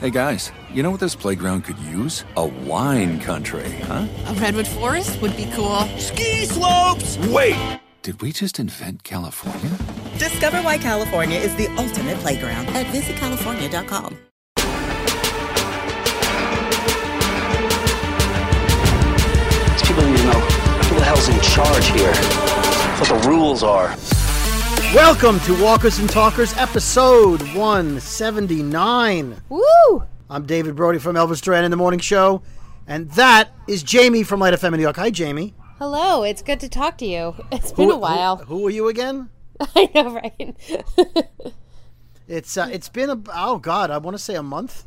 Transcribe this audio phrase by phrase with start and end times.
[0.00, 2.26] Hey guys, you know what this playground could use?
[2.36, 4.06] A wine country, huh?
[4.26, 5.84] A redwood forest would be cool.
[5.96, 7.16] Ski slopes!
[7.28, 7.56] Wait!
[8.02, 9.70] Did we just invent California?
[10.18, 14.18] Discover why California is the ultimate playground at visitcalifornia.com.
[19.72, 20.40] These people need to know
[20.90, 22.12] who the hell's in charge here.
[23.00, 23.96] What the rules are.
[24.94, 29.42] Welcome to Walkers and Talkers, episode 179.
[29.48, 30.04] Woo!
[30.30, 32.42] I'm David Brody from Elvis Duran in the Morning Show,
[32.86, 34.96] and that is Jamie from Lite FM in New York.
[34.96, 35.54] Hi, Jamie.
[35.78, 37.34] Hello, it's good to talk to you.
[37.52, 38.36] It's been a while.
[38.36, 39.28] Who, who are you again?
[39.60, 40.56] I know, right?
[42.28, 44.84] It's uh, it's been a oh god, I want to say a month.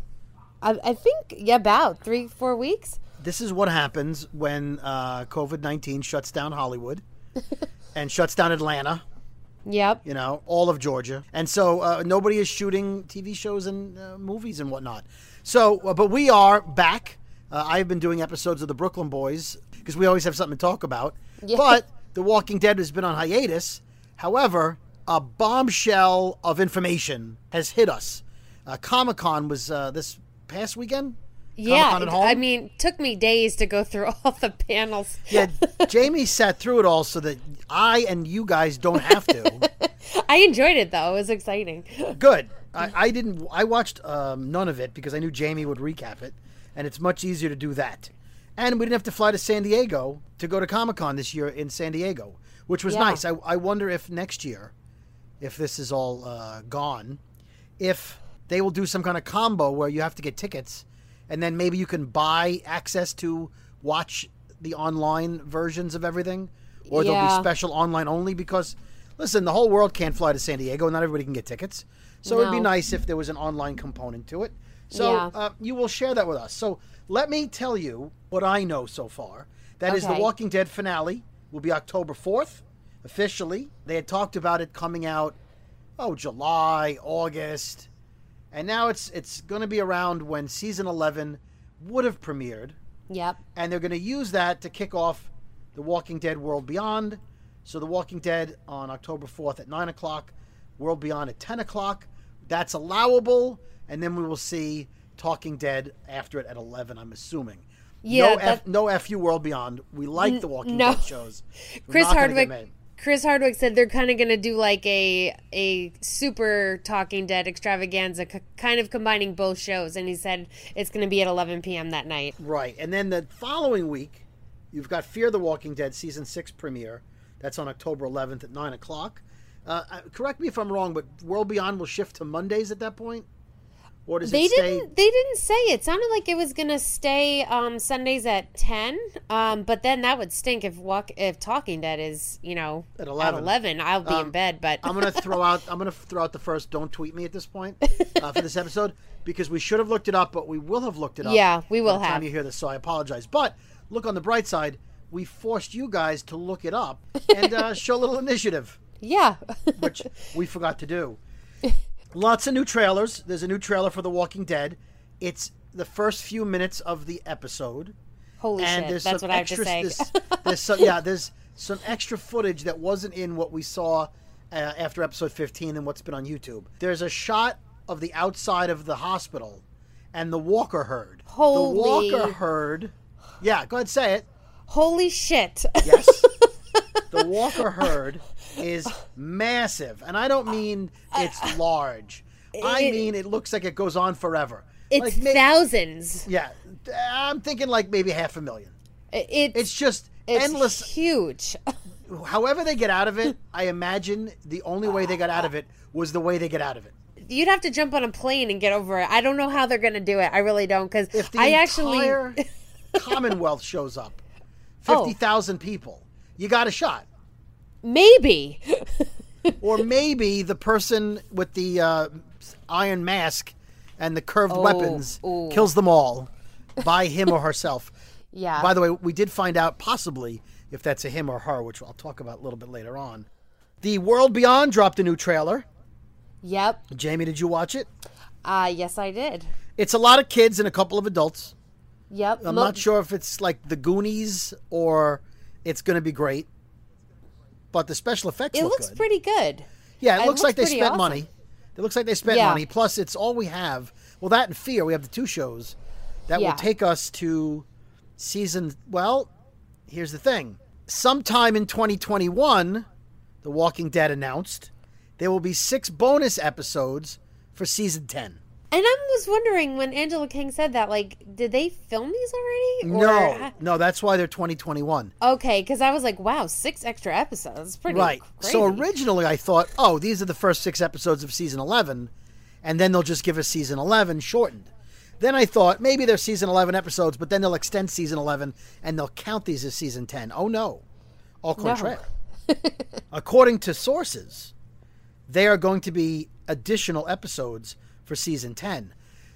[0.62, 3.00] I, I think yeah, about three, four weeks.
[3.22, 7.02] This is what happens when uh, COVID nineteen shuts down Hollywood
[7.96, 9.04] and shuts down Atlanta.
[9.66, 10.02] Yep.
[10.06, 14.18] You know, all of Georgia, and so uh, nobody is shooting TV shows and uh,
[14.18, 15.06] movies and whatnot.
[15.44, 17.18] So, uh, but we are back.
[17.52, 20.62] Uh, I've been doing episodes of the Brooklyn Boys because we always have something to
[20.62, 21.16] talk about.
[21.44, 21.58] Yeah.
[21.58, 23.81] But The Walking Dead has been on hiatus.
[24.18, 24.78] However,
[25.08, 28.24] a bombshell of information has hit us.
[28.68, 31.16] Uh, Comic Con was uh, this past weekend.
[31.59, 32.24] Yeah, at home?
[32.25, 35.18] I mean, took me days to go through all the panels.
[35.28, 35.47] Yeah,
[35.88, 37.38] Jamie sat through it all so that
[37.70, 39.69] I and you guys don't have to.
[40.30, 41.84] I enjoyed it though; it was exciting.
[42.18, 42.50] Good.
[42.74, 43.48] I, I didn't.
[43.52, 46.34] I watched um, none of it because I knew Jamie would recap it,
[46.75, 48.09] and it's much easier to do that.
[48.58, 51.34] And we didn't have to fly to San Diego to go to Comic Con this
[51.34, 52.36] year in San Diego,
[52.68, 53.00] which was Yeah.
[53.02, 53.25] nice.
[53.25, 54.74] I, I wonder if next year,
[55.40, 57.19] if this is all uh, gone,
[57.80, 58.19] if
[58.50, 60.84] they will do some kind of combo where you have to get tickets,
[61.30, 63.50] and then maybe you can buy access to
[63.82, 64.30] watch
[64.62, 66.50] the online versions of everything,
[66.90, 68.76] or there'll be special online only because.
[69.18, 70.88] Listen, the whole world can't fly to San Diego.
[70.90, 71.84] Not everybody can get tickets.
[72.22, 74.54] So it'd be nice if there was an online component to it.
[74.88, 75.30] So Yeah.
[75.34, 76.54] uh, you will share that with us.
[76.54, 76.80] So
[77.10, 79.48] let me tell you what I know so far.
[79.80, 82.62] That is the Walking Dead finale will be October 4th,
[83.04, 83.70] officially.
[83.86, 85.36] They had talked about it coming out,
[85.98, 87.89] oh, July, August.
[88.52, 91.38] And now it's it's going to be around when season 11
[91.82, 92.72] would have premiered.
[93.10, 93.38] Yep.
[93.56, 95.30] And they're going to use that to kick off
[95.76, 97.18] The Walking Dead World Beyond.
[97.64, 100.34] So The Walking Dead on October 4th at 9 o'clock,
[100.78, 102.08] World Beyond at 10 o'clock.
[102.48, 103.60] That's allowable.
[103.88, 104.88] And then we will see
[105.18, 107.58] Talking Dead after it at 11, I'm assuming.
[108.02, 109.81] Yeah, No, F, no FU World Beyond.
[109.92, 110.94] We like The Walking no.
[110.94, 111.44] Dead shows.
[111.88, 112.72] We're Chris not gonna get Hardwick.
[113.02, 117.48] Chris Hardwick said they're kind of going to do like a a super Talking Dead
[117.48, 119.96] extravaganza, c- kind of combining both shows.
[119.96, 121.92] And he said it's going to be at 11 p.m.
[121.92, 122.36] that night.
[122.40, 122.75] Right.
[122.78, 124.25] And then the following week,
[124.72, 127.01] you've got Fear the Walking Dead season six premiere.
[127.40, 129.22] That's on October 11th at 9 o'clock.
[129.66, 132.98] Uh, correct me if I'm wrong, but World Beyond will shift to Mondays at that
[132.98, 133.25] point?
[134.07, 134.96] Or does They it didn't.
[134.96, 135.54] They didn't say.
[135.54, 138.98] It sounded like it was gonna stay um, Sundays at ten.
[139.30, 143.07] Um, but then that would stink if walk if Talking Dead is you know At
[143.07, 143.36] 11.
[143.36, 144.60] At eleven, I'll be in Um, bed.
[144.62, 145.62] But I'm gonna throw out.
[145.68, 146.72] I'm gonna throw out the first.
[146.72, 147.78] Don't tweet me at this point
[148.22, 148.94] uh, for this episode
[149.25, 151.36] because we should have looked it up, but we will have looked it up.
[151.36, 152.24] Yeah, we will by the time have.
[152.24, 152.56] you hear this.
[152.56, 153.28] So I apologize.
[153.28, 153.56] But
[153.92, 154.80] look on the bright side.
[155.12, 157.00] We forced you guys to look it up
[157.36, 158.80] and uh, show a little initiative.
[159.01, 159.36] yeah,
[159.80, 160.01] which
[160.36, 161.18] we forgot to do.
[162.14, 163.24] Lots of new trailers.
[163.26, 164.78] There's a new trailer for The Walking Dead.
[165.20, 167.94] It's the first few minutes of the episode.
[168.40, 168.90] Holy and shit!
[168.90, 169.82] there's That's some what I have to say.
[169.84, 170.12] There's,
[170.44, 174.08] there's some, yeah, there's some extra footage that wasn't in what we saw
[174.52, 176.66] uh, after episode 15 and what's been on YouTube.
[176.80, 179.62] There's a shot of the outside of the hospital
[180.14, 181.22] and the Walker herd.
[181.26, 182.92] Holy- The Walker herd.
[183.42, 184.26] Yeah, go ahead, say it.
[184.68, 185.66] Holy shit!
[185.86, 186.08] Yes.
[187.12, 188.22] the Walker herd
[188.57, 192.24] is massive, and I don't mean it's large.
[192.63, 194.63] I mean it looks like it goes on forever.
[194.90, 196.25] It's Like, thousands.
[196.28, 196.50] Yeah,
[197.13, 198.72] I'm thinking like maybe half a million.
[199.12, 200.84] It's It's just it's endless.
[200.94, 201.56] huge.
[202.25, 205.54] However they get out of it, I imagine the only way they got out of
[205.54, 206.94] it was the way they get out of it.
[207.28, 209.07] You'd have to jump on a plane and get over it.
[209.12, 210.31] I don't know how they're gonna do it.
[210.34, 212.10] I really don't because If the I actually
[212.98, 214.22] Commonwealth shows up,
[214.88, 215.06] Oh.
[215.06, 216.01] fifty thousand people,
[216.38, 217.06] you got a shot.
[217.84, 218.60] Maybe.
[219.62, 222.10] Or maybe the person with the uh,
[222.68, 223.54] iron mask
[223.98, 225.50] and the curved Oh, weapons ooh.
[225.50, 226.30] kills them all
[226.84, 227.90] by him or herself.
[228.34, 228.62] yeah.
[228.62, 230.42] By the way, we did find out possibly
[230.72, 233.28] if that's a him or her, which I'll talk about a little bit later on.
[233.82, 235.64] The World Beyond dropped a new trailer.
[236.44, 236.82] Yep.
[236.98, 237.88] Jamie, did you watch it?
[238.44, 239.46] Uh yes, I did.
[239.78, 241.56] It's a lot of kids and a couple of adults.
[242.12, 242.42] Yep.
[242.46, 245.22] I'm Mo- not sure if it's like the Goonies or
[245.64, 246.46] it's going to be great.
[247.71, 248.98] But the special effects It look looks good.
[248.98, 249.63] pretty good.
[250.00, 250.98] Yeah, it, It looks like they spent awesome.
[250.98, 251.27] money.
[251.77, 252.50] It looks like they spent Yeah.
[252.50, 252.66] money.
[252.66, 253.94] Plus, it's all we have.
[254.19, 255.75] Well, that and Fear, we have the two shows
[256.27, 256.50] that Yeah.
[256.51, 257.63] will take us to
[258.18, 258.75] season.
[258.89, 259.30] Well,
[259.88, 260.57] here's the thing.
[260.88, 262.86] Sometime in 2021,
[263.44, 264.72] The Walking Dead announced
[265.19, 267.19] there will be six bonus episodes
[267.54, 268.39] for season 10.
[268.71, 272.94] And I was wondering when Angela Kang said that, like, did they film these already?
[272.95, 273.07] Or-
[273.39, 275.12] No, no, that's why they're 2021.
[275.21, 277.56] Okay, because I was like, wow, six extra episodes.
[277.57, 278.21] That's pretty Right.
[278.39, 278.51] Crazy.
[278.51, 282.10] So originally I thought, oh, these are the first six episodes of season 11,
[282.63, 284.69] and then they'll just give us season 11 shortened.
[285.19, 288.98] Then I thought maybe they're season 11 episodes, but then they'll extend season 11 and
[288.98, 290.31] they'll count these as season 10.
[290.33, 290.83] Oh, no.
[291.44, 292.00] Au contraire.
[293.12, 294.54] According to sources,
[295.27, 297.75] they are going to be additional episodes
[298.10, 298.94] for season 10.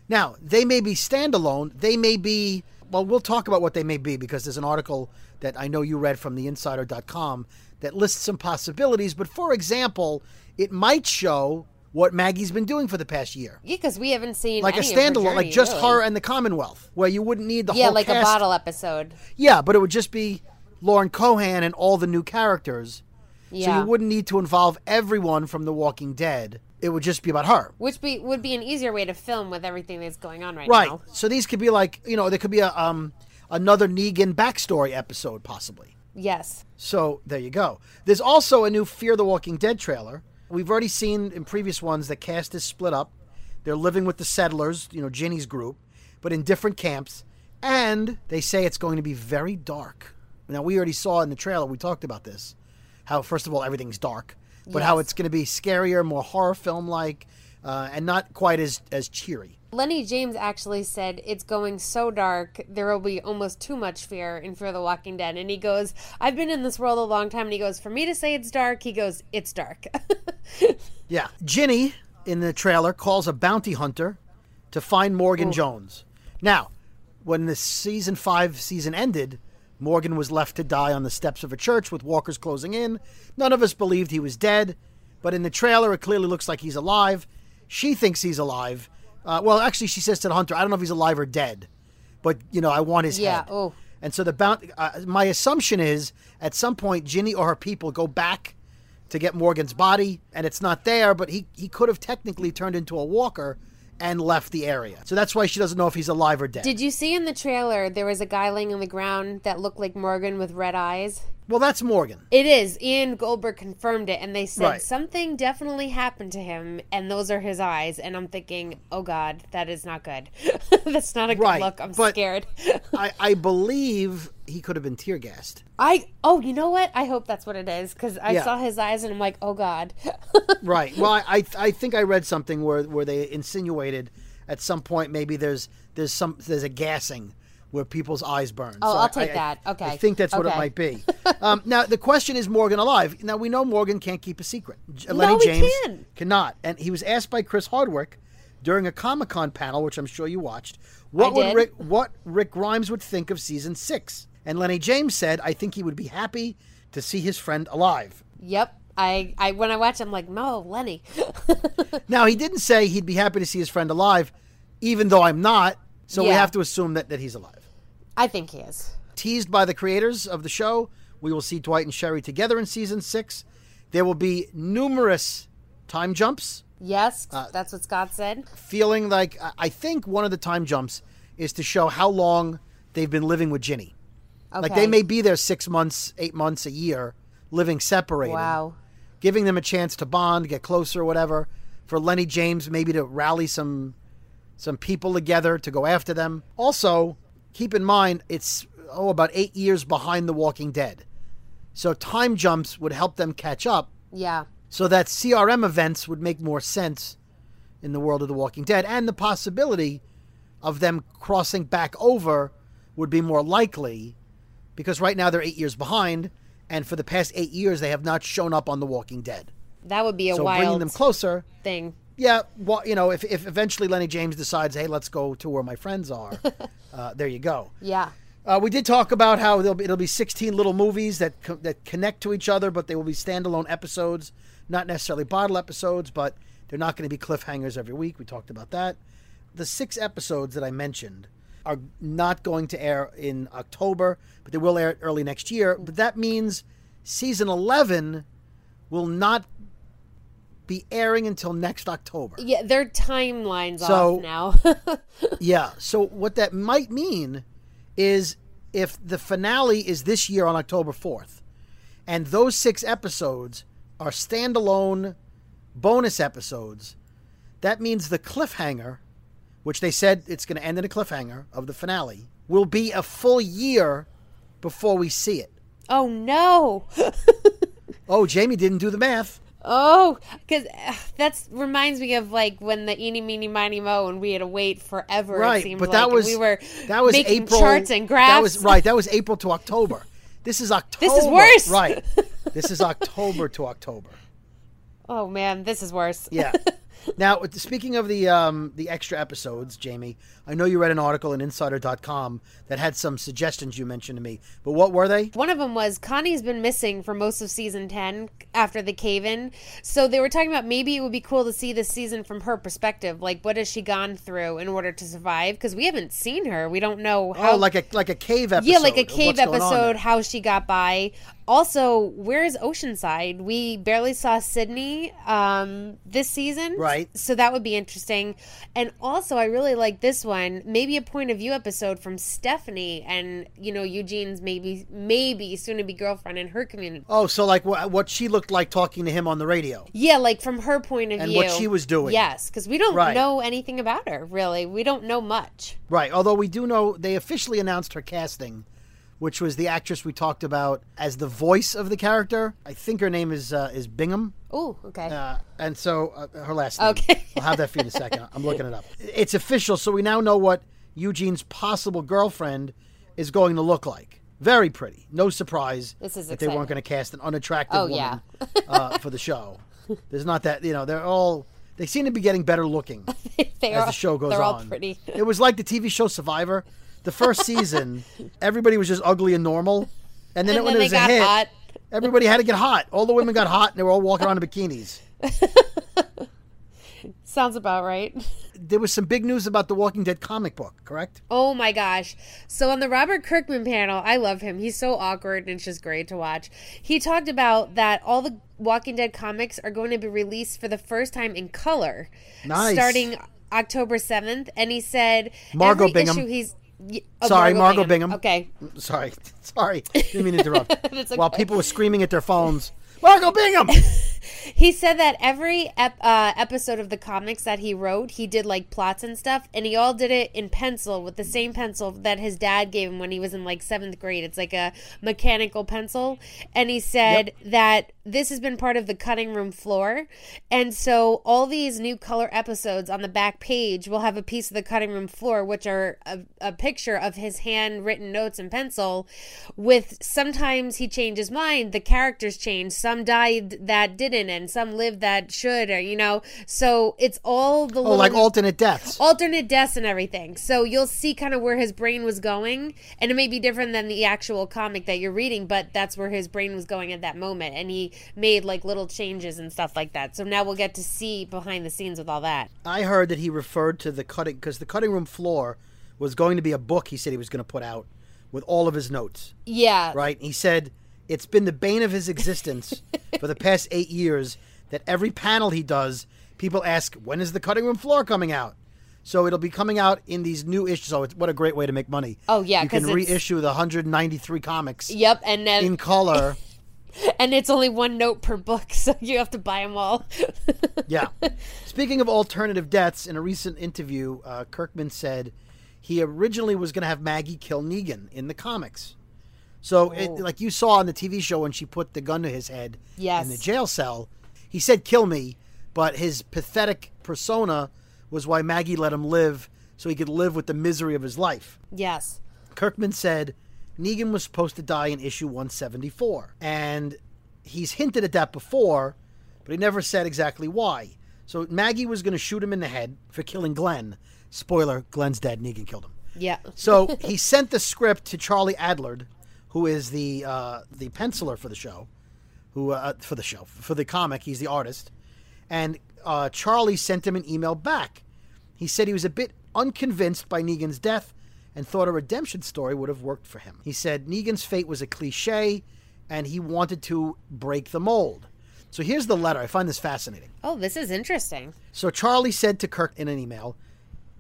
[0.10, 1.72] Now, they may be standalone.
[1.80, 5.10] They may be, well, we'll talk about what they may be because there's an article
[5.40, 7.46] that I know you read from theinsider.com
[7.80, 9.14] that lists some possibilities.
[9.14, 10.24] But for example,
[10.58, 13.60] it might show what Maggie's been doing for the past year.
[13.64, 15.88] yeah, because we haven't seen Like a any of her standalone, like just really.
[15.88, 19.14] her and the Commonwealth, where you wouldn't need the Yeah, whole like a bottle episode.
[19.38, 20.42] Yeah, but it would just be
[20.82, 23.04] Lauren Cohan and all the new characters.
[23.52, 23.66] Yeah.
[23.68, 26.60] So you wouldn't need to involve everyone from The Walking Dead.
[26.84, 27.72] It would just be about her.
[27.78, 30.68] which be would be an easier way to film with everything that's going on right,
[30.68, 30.90] Right.
[30.90, 31.02] now.
[31.08, 31.16] Right.
[31.16, 33.14] So these could be like, you know, there could be a um
[33.50, 35.96] another Negan backstory episode possibly.
[36.14, 36.66] Yes.
[36.78, 37.80] So there you go.
[38.06, 40.22] There's also a new Fear the Walking Dead trailer.
[40.50, 43.12] We've already seen in previous ones the cast is split up.
[43.64, 45.78] They're living with the settlers, you know, Ginny's group,
[46.22, 47.24] but in different camps.
[47.62, 50.14] And they say it's going to be very dark.
[50.50, 52.56] Now we already saw in the trailer, we talked about this.
[53.06, 54.36] How first of all everything's dark,
[54.68, 57.28] but how it's going to be scarier, more horror film like,
[57.64, 59.58] uh, and not quite as as cheery.
[59.72, 64.38] Lenny James actually said it's going so dark there will be almost too much fear
[64.38, 65.36] in Fear the Walking Dead.
[65.36, 67.48] And he goes, I've been in this world a long time.
[67.48, 69.86] And he goes, for me to say it's dark, he goes, it's dark.
[71.08, 71.28] Yeah.
[71.44, 71.94] Ginny
[72.26, 74.18] in the trailer calls a bounty hunter
[74.72, 76.06] to find Morgan Jones.
[76.42, 76.72] Now,
[77.24, 79.40] when the season five season ended,
[79.84, 83.00] Morgan was left to die on the steps of a church with walkers closing in.
[83.38, 84.76] None of us believed he was dead,
[85.22, 87.28] but in the trailer, it clearly looks like he's alive.
[87.68, 88.90] She thinks he's alive.
[89.26, 91.26] Uh, well, actually, she says to the hunter, I don't know if he's alive or
[91.26, 91.68] dead,
[92.22, 93.46] but, you know, I want his Yeah, head.
[93.52, 93.74] oh.
[94.02, 96.12] And so the bounty, uh, my assumption is
[96.42, 98.56] at some point, Ginny or her people go back
[99.10, 102.76] to get Morgan's body, and it's not there, but he, he could have technically turned
[102.76, 103.58] into a walker
[104.04, 105.00] and left the area.
[105.06, 106.64] So that's why she doesn't know if he's alive or dead.
[106.64, 109.60] Did you see in the trailer there was a guy laying on the ground that
[109.60, 111.22] looked like Morgan with red eyes?
[111.50, 112.20] well, that's Morgan.
[112.32, 112.80] It is.
[112.82, 114.82] Ian Goldberg confirmed it, and they said Right.
[114.82, 118.00] something definitely happened to him, and those are his eyes.
[118.00, 120.30] And I'm thinking, oh God, that is not good.
[120.86, 121.82] That's not a good Right, look.
[121.82, 122.46] I'm but- scared.
[122.94, 125.64] I, I believe he could have been tear gassed.
[125.80, 126.92] I oh, you know what?
[126.94, 128.44] I hope that's what it is because I Yeah.
[128.44, 129.94] saw his eyes, and I'm like, oh God.
[130.62, 130.96] Right.
[130.98, 134.10] Well, I, I I think I read something where where they insinuated
[134.48, 137.34] at some point maybe there's there's some there's a gassing
[137.72, 138.78] where people's eyes burn.
[138.82, 139.60] Oh, So I'll I- take I- that.
[139.66, 139.86] Okay.
[139.86, 141.04] I think that's what it might be.
[141.42, 143.24] um, now the question is Morgan alive?
[143.24, 144.78] Now we know Morgan can't keep a secret.
[145.10, 146.06] No, Lenny he James can.
[146.16, 148.20] cannot, and he was asked by Chris Hardwick
[148.62, 150.78] during a Comic Con panel, which I'm sure you watched.
[151.12, 151.54] What would.
[151.56, 154.28] Rick what Rick Grimes would think of season six?
[154.46, 156.58] And Lenny James said, "I think he would be happy
[156.92, 158.76] to see his friend alive." yep.
[158.96, 161.02] I, I when I watch, I'm like, no, Lenny.
[162.08, 164.32] Now, he didn't say he'd be happy to see his friend alive,
[164.82, 165.78] even though I'm not.
[166.06, 167.68] So we have to assume that, that he's alive.
[168.16, 168.92] I think he is.
[169.16, 170.90] Teased by the creators of the show,
[171.22, 173.46] we will see Dwight and Sherry together in season six.
[173.92, 175.48] There will be numerous
[175.88, 176.64] time jumps.
[176.80, 178.48] Yes, Uh, that's what Scott said.
[178.50, 181.02] Feeling like I- I think one of the time jumps
[181.38, 182.60] is to show how long
[182.94, 183.96] they've been living with Ginny.
[184.62, 187.16] Like they may be there six months, eight months, a year,
[187.52, 188.34] living separated.
[188.34, 188.76] Wow.
[189.20, 191.48] Giving them a chance to bond, get closer, whatever.
[191.88, 193.96] For Lenny James maybe to rally some
[194.56, 196.44] some people together to go after them.
[196.58, 197.18] Also,
[197.54, 201.06] keep in mind it's oh about eight years behind The Walking Dead.
[201.74, 204.46] So time jumps would help them catch up Yeah.
[204.70, 207.18] so that CRM events would make more sense
[207.82, 210.02] in the world of The Walking Dead, and the possibility
[210.62, 212.52] of them crossing back over
[212.96, 214.16] would be more likely
[214.76, 216.32] because right now they're eight years behind,
[216.70, 219.52] and for the past eight years they have not shown up on The Walking Dead.
[219.86, 221.94] That would be a so bringing them closer, thing.
[222.16, 225.64] yeah, well, you know, if, if eventually Lenny James decides, hey, let's go to where
[225.64, 226.32] my friends are,
[226.94, 227.72] uh, there you go.
[227.82, 228.10] Yeah.
[228.46, 231.56] Uh, we did talk about how there'll be, it'll be 16 little movies that co-
[231.56, 234.32] that connect to each other, but they will be standalone episodes,
[234.68, 236.36] not necessarily bottle episodes, but
[236.68, 238.20] they're not going to be cliffhangers every week.
[238.20, 238.98] We talked about that.
[239.56, 241.28] The six episodes that I mentioned
[241.66, 245.78] are not going to air in October, but they will air early next year.
[245.80, 246.64] But that means
[247.04, 248.26] season 11
[248.90, 249.46] will not
[250.68, 252.36] be airing until next October.
[252.40, 254.98] Yeah, their timeline's So- off now.
[255.40, 255.72] Yeah.
[255.78, 257.44] So what that might mean
[257.96, 258.36] is
[258.74, 261.42] if the finale is this year on October 4th,
[262.08, 263.64] and those six episodes
[264.00, 265.16] are standalone
[265.76, 266.96] bonus episodes,
[267.62, 268.98] that means the cliffhanger,
[269.64, 272.92] which they said it's going to end in a cliffhanger of the finale, will be
[272.92, 274.08] a full year
[274.62, 275.52] before we see it.
[275.90, 276.86] oh no.
[278.10, 279.40] Oh, Jamie didn't do the math.
[279.64, 280.68] Oh, because
[281.16, 284.48] that's reminds me of like when the eeny meeny miny mo and we had to
[284.48, 285.38] wait forever.
[285.38, 288.34] Right, but like, that and was we were that was April charts and graphs.
[288.34, 288.84] That was right.
[288.84, 290.04] That was April to October.
[290.44, 291.06] This is October.
[291.14, 291.70] This is worse.
[291.70, 292.04] Right.
[292.54, 294.10] This is October to October.
[295.08, 296.28] Oh man, this is worse.
[296.30, 296.52] Yeah.
[297.18, 301.34] Now, speaking of the um, the extra episodes, Jamie, I know you read an article
[301.34, 305.26] in Insider.com that had some suggestions you mentioned to me, but what were they?
[305.28, 309.26] One of them was Connie's been missing for most of season 10 after the cave
[309.26, 309.52] in.
[309.82, 312.42] So they were talking about maybe it would be cool to see this season from
[312.42, 313.22] her perspective.
[313.22, 315.56] Like, what has she gone through in order to survive?
[315.56, 316.68] Because we haven't seen her.
[316.68, 317.52] We don't know how.
[317.52, 318.70] oh, like a like a cave episode.
[318.70, 321.12] yeah, like a cave what's going on episode, how she got by.
[321.48, 323.42] Also, where's Oceanside?
[323.42, 326.76] We barely saw Sydney um, this season.
[326.78, 327.10] Right.
[327.18, 328.36] So that would be interesting.
[328.76, 330.62] And also, I really like this one.
[330.66, 335.78] Maybe a point of view episode from Stephanie and, you know, Eugene's maybe, maybe soon
[335.78, 337.06] to be girlfriend in her community.
[337.10, 339.86] Oh, so like what, what she looked like talking to him on the radio.
[339.92, 341.38] Yeah, like from her point of And view.
[341.38, 342.14] what she was doing.
[342.14, 343.14] Yes, because we don't Right.
[343.14, 344.66] know anything about her, really.
[344.66, 345.78] We don't know much.
[345.90, 346.12] Right.
[346.12, 348.66] Although we do know they officially announced her casting,
[349.24, 352.54] which was the actress we talked about as the voice of the character.
[352.66, 354.34] I think her name is uh, is Bingham.
[354.52, 355.08] Oh, okay.
[355.08, 356.90] Uh, and so uh, her last name.
[356.90, 357.24] Okay.
[357.38, 358.28] I'll have that for you in a second.
[358.34, 358.84] I'm looking it up.
[359.00, 360.62] It's official, so we now know what
[360.94, 362.74] Eugene's possible girlfriend
[363.16, 364.20] is going to look like.
[364.42, 365.08] Very pretty.
[365.10, 368.48] No surprise This is that they weren't going to cast an unattractive Oh, woman yeah.
[368.68, 369.58] uh, for the show.
[370.10, 373.06] There's not that, you know, they're all, they seem to be getting better looking
[373.40, 374.38] as are, the show goes on.
[374.38, 375.00] they're all pretty.
[375.08, 376.66] It was like the TV show Survivor.
[377.04, 378.04] The first season,
[378.42, 379.90] everybody was just ugly and normal.
[380.36, 381.48] And then And when then it was a hit, hot.
[381.92, 382.88] everybody had to get hot.
[382.92, 385.00] All the women got hot and they were all walking around in bikinis.
[387.26, 388.16] Sounds about right.
[388.58, 391.22] There was some big news about the Walking Dead comic book, correct?
[391.30, 392.16] Oh my gosh.
[392.48, 394.60] So on the Robert Kirkman panel, I love him.
[394.60, 396.50] He's so awkward and it's just great to watch.
[396.82, 400.68] He talked about that all the Walking Dead comics are going to be released for
[400.68, 402.10] the first time in color.
[402.46, 402.76] Nice.
[402.76, 403.18] Starting
[403.52, 404.50] October 7th.
[404.56, 406.18] And he said Margot every Bingham.
[406.20, 406.56] issue he's.
[407.22, 408.14] Oh, Sorry, Margot Bingham.
[408.14, 408.50] Okay.
[408.64, 410.76] Mm, sorry, sorry, didn't mean to interrupt.
[410.94, 412.72] It's While people were screaming at their phones,
[413.02, 413.70] Margot Bingham.
[414.54, 418.46] He said that every ep- uh, episode of the comics that he wrote, he did
[418.46, 421.92] like plots and stuff, and he all did it in pencil with the same pencil
[421.92, 424.24] that his dad gave him when he was in like seventh grade.
[424.24, 426.20] It's like a mechanical pencil.
[426.54, 430.08] And he said that this has been part of the cutting room floor.
[430.52, 434.50] And so all these new color episodes on the back page will have a piece
[434.50, 438.50] of the cutting room floor, which are a, a picture of his handwritten notes in
[438.50, 439.08] pencil.
[439.56, 442.76] With sometimes he changed his mind, the characters changed.
[442.76, 446.22] Some died that didn't, and some live that should, or you know.
[446.46, 449.00] So it's all the Oh, little like alternate deaths.
[449.00, 450.38] alternate deaths and everything.
[450.38, 453.74] So you'll see kind of where his brain was going, and it may be different
[453.74, 457.02] than the actual comic that you're reading, but that's where his brain was going at
[457.02, 460.16] that moment, and he made like little changes and stuff like that.
[460.16, 462.50] So now we'll get to see behind the scenes with all that.
[462.66, 465.58] I heard that he referred to the cutting because the cutting room floor
[466.00, 467.86] was going to be a book he said he was going to put out
[468.32, 469.34] with all of his notes.
[469.46, 469.92] Yeah.
[469.96, 470.18] Right?
[470.20, 470.72] He said
[471.08, 472.82] it's been the bane of his existence
[473.20, 474.38] for the past eight years
[474.70, 476.08] that every panel he does,
[476.38, 478.56] people ask, when is the cutting room floor coming out?
[479.04, 480.86] So it'll be coming out in these new issues.
[480.88, 482.18] So it's, what a great way to make money.
[482.30, 486.38] Oh, yeah, you can it's- reissue the 193 comics Yep, and then in color.
[487.20, 490.06] and it's only one note per book, so you have to buy them all.
[490.88, 491.10] yeah.
[491.66, 495.34] Speaking of alternative deaths, in a recent interview, uh, Kirkman said
[495.82, 498.96] he originally was going to have Maggie kill Negan in the comics.
[499.66, 502.30] So, it, like you saw on the TV show when she put the gun to
[502.30, 503.24] his head Yes.
[503.26, 504.10] in the jail cell,
[504.50, 505.38] he said, kill me,
[505.74, 507.72] but his pathetic persona
[508.12, 511.18] was why Maggie let him live so he could live with the misery of his
[511.18, 511.58] life.
[511.72, 512.20] yes.
[512.56, 513.34] Kirkman said
[513.80, 516.36] Negan was supposed to die in issue 174.
[516.40, 516.96] And
[517.42, 518.96] he's hinted at that before,
[519.44, 520.92] but he never said exactly why.
[521.26, 523.98] So Maggie was going to shoot him in the head for killing Glenn.
[524.30, 525.92] Spoiler Glenn's dead, Negan killed him.
[526.16, 526.38] Yeah.
[526.54, 529.08] So he sent the script to Charlie Adlard,
[529.54, 531.88] who is the uh, the penciler for the show,
[532.54, 534.24] who uh, for the show for the comic.
[534.24, 534.92] He's the artist,
[535.50, 538.04] and uh, Charlie sent him an email back.
[538.56, 541.14] He said he was a bit unconvinced by Negan's death
[541.56, 543.60] and thought a redemption story would have worked for him.
[543.64, 545.64] He said Negan's fate was a cliche,
[546.10, 548.28] and he wanted to break the mold.
[548.72, 549.40] So here's the letter.
[549.40, 550.32] I find this fascinating.
[550.44, 551.54] Oh, this is interesting.
[551.72, 553.56] So Charlie said to Kirk in an email,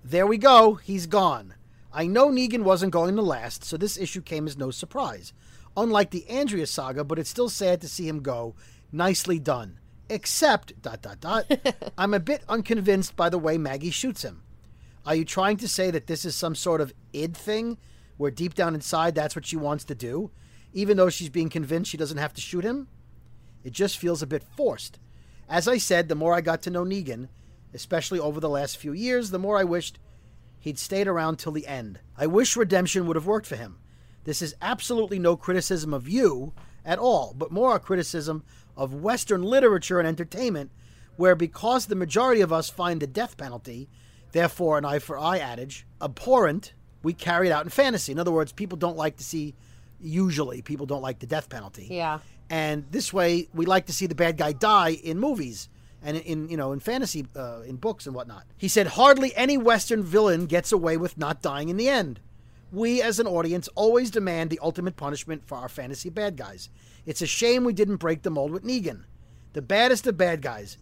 [0.03, 1.55] There we go, he's gone.
[1.93, 5.31] I know Negan wasn't going to last, so this issue came as no surprise.
[5.77, 8.55] Unlike the Andrea saga, but it's still sad to see him go.
[8.91, 9.79] Nicely done.
[10.09, 11.45] Except, dot, dot, dot,
[11.97, 14.43] I'm a bit unconvinced by the way Maggie shoots him.
[15.05, 17.77] Are you trying to say that this is some sort of id thing,
[18.17, 20.31] where deep down inside that's what she wants to do,
[20.73, 22.87] even though she's being convinced she doesn't have to shoot him?
[23.63, 24.99] It just feels a bit forced.
[25.47, 27.29] As I said, the more I got to know Negan,
[27.73, 29.99] especially over the last few years, the more I wished
[30.63, 31.99] he'd stayed around till the end.
[32.17, 33.79] I wish redemption would have worked for him.
[34.23, 36.53] This is absolutely no criticism of you
[36.85, 38.45] at all, but more a criticism
[38.77, 40.71] of Western literature and entertainment,
[41.17, 43.89] where because the majority of us find the death penalty,
[44.31, 46.73] therefore an eye for eye adage, abhorrent,
[47.03, 48.13] we carry it out in fantasy.
[48.13, 49.55] In other words, people don't like to see,
[49.99, 51.89] usually, people don't like the death penalty.
[51.91, 52.19] Yeah.
[52.49, 55.67] And this way, we like to see the bad guy die in movies
[56.03, 58.45] and in you know in fantasy, uh, in books and whatnot.
[58.57, 62.19] He said hardly any Western villain gets away with not dying in the end.
[62.71, 66.69] We, as an audience, always demand the ultimate punishment for our fantasy bad guys.
[67.05, 69.03] It's a shame we didn't break the mold with Negan,
[69.53, 70.77] the baddest of bad guys,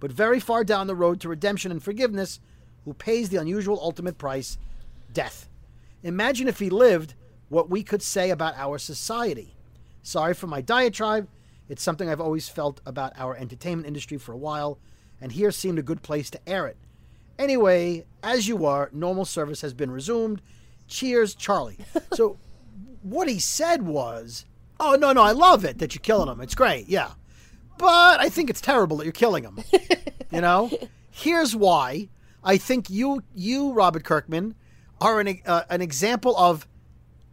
[0.00, 2.40] but very far down the road to redemption and forgiveness,
[2.84, 4.58] who pays the unusual ultimate price,
[5.12, 5.48] death.
[6.02, 7.14] Imagine if he lived,
[7.48, 9.54] what we could say about our society.
[10.02, 11.28] Sorry for my diatribe.
[11.68, 14.78] It's something I've always felt about our entertainment industry for a while,
[15.20, 16.76] and here seemed a good place to air it.
[17.38, 20.40] Anyway, as you are, normal service has been resumed.
[20.88, 21.78] Cheers, Charlie.
[22.14, 22.38] so,
[23.02, 24.46] what he said was,
[24.78, 26.40] Oh, no, no, I love it that you're killing him.
[26.40, 27.12] It's great, yeah.
[27.78, 29.58] But I think it's terrible that you're killing him.
[30.30, 30.70] you know?
[31.10, 32.08] Here's why.
[32.44, 34.54] I think you, you Robert Kirkman,
[35.00, 36.66] are an, uh, an example of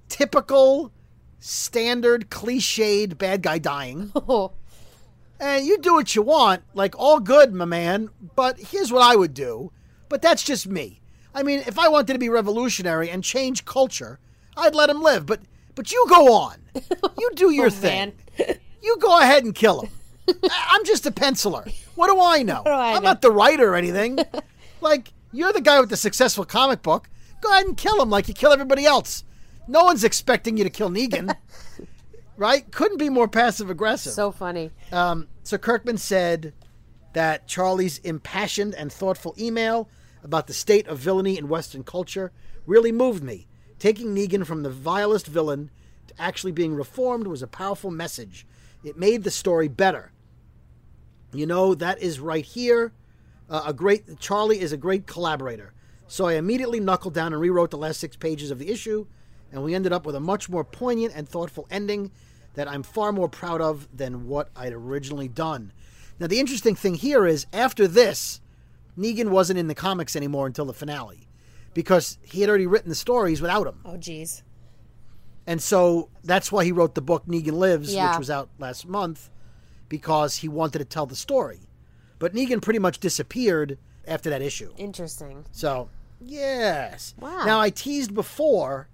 [0.09, 0.91] typical,
[1.43, 4.11] standard, cliched bad guy dying.
[4.27, 4.51] Oh,
[5.39, 8.09] And you do what you want, like all good, my man.
[8.35, 9.71] But here's what I would do.
[10.07, 11.01] But that's just me.
[11.35, 14.19] I mean, if I wanted to be revolutionary and change culture,
[14.55, 15.25] I'd let him live.
[15.25, 15.41] But
[15.75, 16.57] but you go on.
[17.19, 18.13] You do your Oh, thing.
[18.81, 19.91] You go ahead and kill him.
[20.51, 21.71] I'm just a penciler.
[21.95, 22.63] What do I know?
[22.65, 23.09] do I I'm know?
[23.09, 24.17] not the writer or anything.
[24.81, 27.09] like you're the guy with the successful comic book.
[27.41, 29.23] Go ahead and kill him like you kill everybody else.
[29.67, 31.35] No one's expecting you to kill Negan.
[32.37, 32.69] right?
[32.71, 34.13] Couldn't be more passive aggressive.
[34.13, 34.71] so funny.
[34.91, 36.53] Um, so Kirkman said
[37.13, 39.89] that Charlie's impassioned and thoughtful email
[40.23, 42.31] about the state of villainy in Western culture
[42.65, 43.47] really moved me.
[43.79, 45.69] Taking Negan from the vilest villain
[46.07, 48.47] to actually being reformed was a powerful message.
[48.83, 50.11] It made the story better.
[51.33, 52.93] You know, that is right here.
[53.49, 55.73] Uh, a great Charlie is a great collaborator.
[56.07, 59.07] So I immediately knuckled down and rewrote the last six pages of the issue,
[59.53, 62.11] and we ended up with a much more poignant and thoughtful ending
[62.55, 65.71] that I'm far more proud of than what I'd originally done.
[66.19, 68.41] Now, the interesting thing here is after this,
[68.97, 71.27] Negan wasn't in the comics anymore until the finale
[71.73, 73.79] because he had already written the stories without him.
[73.85, 74.41] Oh, jeez.
[75.47, 78.11] And so that's why he wrote the book Negan Lives, Yeah.
[78.11, 79.29] which was out last month,
[79.89, 81.61] because he wanted to tell the story.
[82.19, 84.73] But Negan pretty much disappeared after that issue.
[84.77, 85.45] Interesting.
[85.51, 85.89] So,
[86.21, 87.13] yes.
[87.19, 87.45] Wow.
[87.45, 88.87] Now, I teased before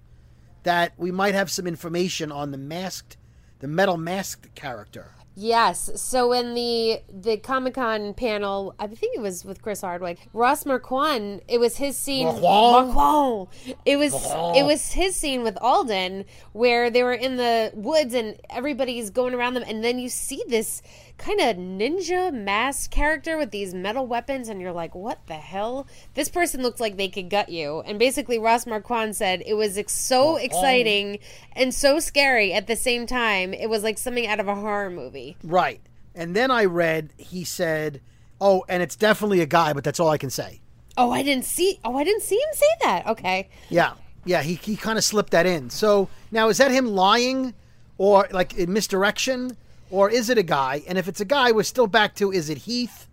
[0.62, 3.16] that we might have some information on the masked,
[3.60, 5.14] the metal masked character.
[5.36, 5.90] Yes.
[5.94, 10.66] So in the the Comic Con panel, I think it was with Chris Hardwick, Ross
[10.66, 11.40] Marquand.
[11.48, 12.26] It was his scene.
[12.26, 12.94] Marquand?
[12.94, 13.48] Marquand.
[13.86, 14.12] It was
[14.56, 19.32] it was his scene with Alden where they were in the woods and everybody's going
[19.32, 20.82] around them, and then you see this
[21.20, 25.86] kind of ninja mask character with these metal weapons, and you're like, what the hell?
[26.14, 27.80] This person looks like they could gut you.
[27.80, 31.18] And basically, Ross Marquand said it was ex- so exciting
[31.52, 33.52] and so scary at the same time.
[33.52, 35.36] It was like something out of a horror movie.
[35.44, 35.80] Right.
[36.14, 38.00] And then I read he said,
[38.40, 40.60] "Oh, and it's definitely a guy, but that's all I can say."
[40.96, 41.78] Oh, I didn't see.
[41.84, 43.06] Oh, I didn't see him say that.
[43.06, 43.48] Okay.
[43.68, 43.92] Yeah.
[44.24, 45.70] Yeah, he he kind of slipped that in.
[45.70, 47.54] So, now is that him lying
[47.96, 49.56] or like in misdirection
[49.90, 50.82] or is it a guy?
[50.88, 53.06] And if it's a guy, we're still back to is it Heath?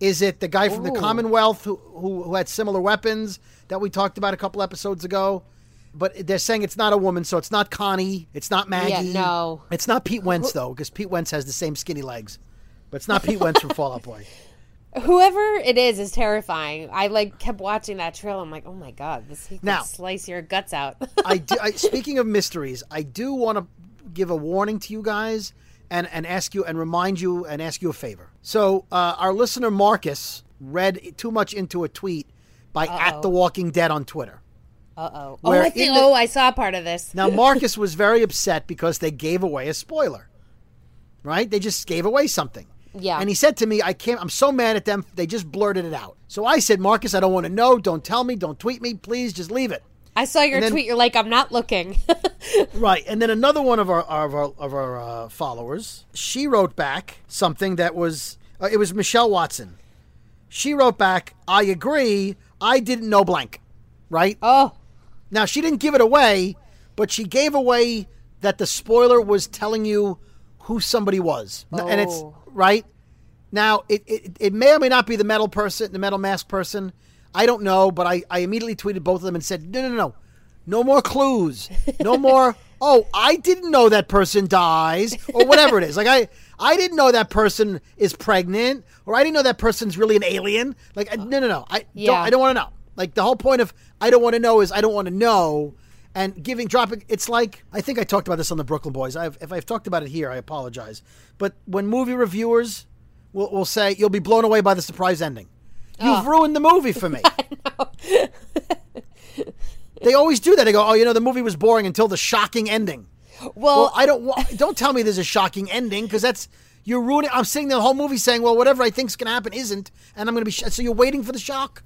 [0.00, 3.90] Is it the guy from the Commonwealth who, who who had similar weapons that we
[3.90, 5.42] talked about a couple episodes ago?
[5.94, 9.12] But they're saying it's not a woman, so it's not Connie, it's not Maggie.
[9.12, 9.62] no.
[9.72, 12.38] It's not Pete Wentz though, because Pete Wentz has the same skinny legs.
[12.90, 14.24] But it's not Pete Wentz from Fall Out Boy.
[15.02, 16.88] Whoever it is is terrifying.
[16.92, 18.40] I like kept watching that trail.
[18.40, 20.96] I'm like, oh my god, this he could Now- slice your guts out.
[21.24, 21.56] I do.
[21.60, 23.66] I, speaking of mysteries, I do want to
[24.14, 25.52] give a warning to you guys
[25.90, 28.30] and and ask you and remind you and ask you a favor.
[28.42, 32.26] So uh, our listener Marcus read too much into a tweet
[32.72, 34.40] by at the Walking Dead on Twitter.
[34.96, 35.38] Uh oh.
[35.44, 35.94] Oh, I think.
[35.94, 37.14] the- oh, I saw part of this.
[37.14, 40.28] Now Marcus was very upset because they gave away a spoiler.
[41.22, 41.48] Right?
[41.50, 42.66] They just gave away something.
[42.94, 43.18] Yeah.
[43.20, 45.04] And he said to me, I can't I'm so mad at them.
[45.14, 46.16] They just blurted it out.
[46.26, 47.78] So I said, Marcus, I don't want to know.
[47.78, 48.34] Don't tell me.
[48.34, 48.94] Don't tweet me.
[48.94, 49.82] Please just leave it.
[50.18, 50.84] I saw your then- tweet.
[50.86, 51.96] You're like, I'm not looking.
[52.72, 56.74] Right, and then another one of our of our of our uh, followers, she wrote
[56.76, 59.76] back something that was uh, it was Michelle Watson.
[60.48, 62.36] She wrote back, "I agree.
[62.60, 63.60] I didn't know blank."
[64.08, 64.72] Right oh,
[65.30, 66.56] now, she didn't give it away,
[66.96, 68.08] but she gave away
[68.40, 70.18] that the spoiler was telling you
[70.60, 72.34] who somebody was, N- and it's Oh.
[72.46, 72.86] right
[73.52, 73.82] now.
[73.90, 76.92] It, it it may or may not be the metal person, the metal mask person.
[77.34, 79.94] I don't know, but I I immediately tweeted both of them and said, "No, no,
[79.94, 80.14] no,
[80.66, 81.68] no more clues,
[82.00, 85.96] no more." Oh, I didn't know that person dies, or whatever it is.
[85.96, 86.28] Like I,
[86.60, 90.24] I didn't know that person is pregnant, or I didn't know that person's really an
[90.24, 90.76] alien.
[90.94, 91.64] Like I, no, no, no.
[91.68, 91.88] I don't.
[91.94, 92.12] Yeah.
[92.12, 92.70] I don't want to know.
[92.94, 95.14] Like the whole point of I don't want to know is I don't want to
[95.14, 95.74] know.
[96.14, 99.14] And giving dropping, it's like I think I talked about this on the Brooklyn Boys.
[99.14, 101.02] I've, if I've talked about it here, I apologize.
[101.36, 102.86] But when movie reviewers
[103.32, 105.48] will, will say you'll be blown away by the surprise ending,
[106.00, 106.30] you've oh.
[106.30, 107.20] ruined the movie for me.
[110.02, 110.64] they always do that.
[110.64, 113.06] They go, "Oh, you know, the movie was boring until the shocking ending."
[113.40, 114.56] well, Well, I don't want.
[114.56, 116.48] Don't tell me there's a shocking ending because that's
[116.84, 117.30] you're ruining.
[117.32, 120.34] I'm sitting the whole movie saying, "Well, whatever I think's gonna happen isn't," and I'm
[120.34, 120.50] gonna be.
[120.50, 121.82] Sh- so you're waiting for the shock.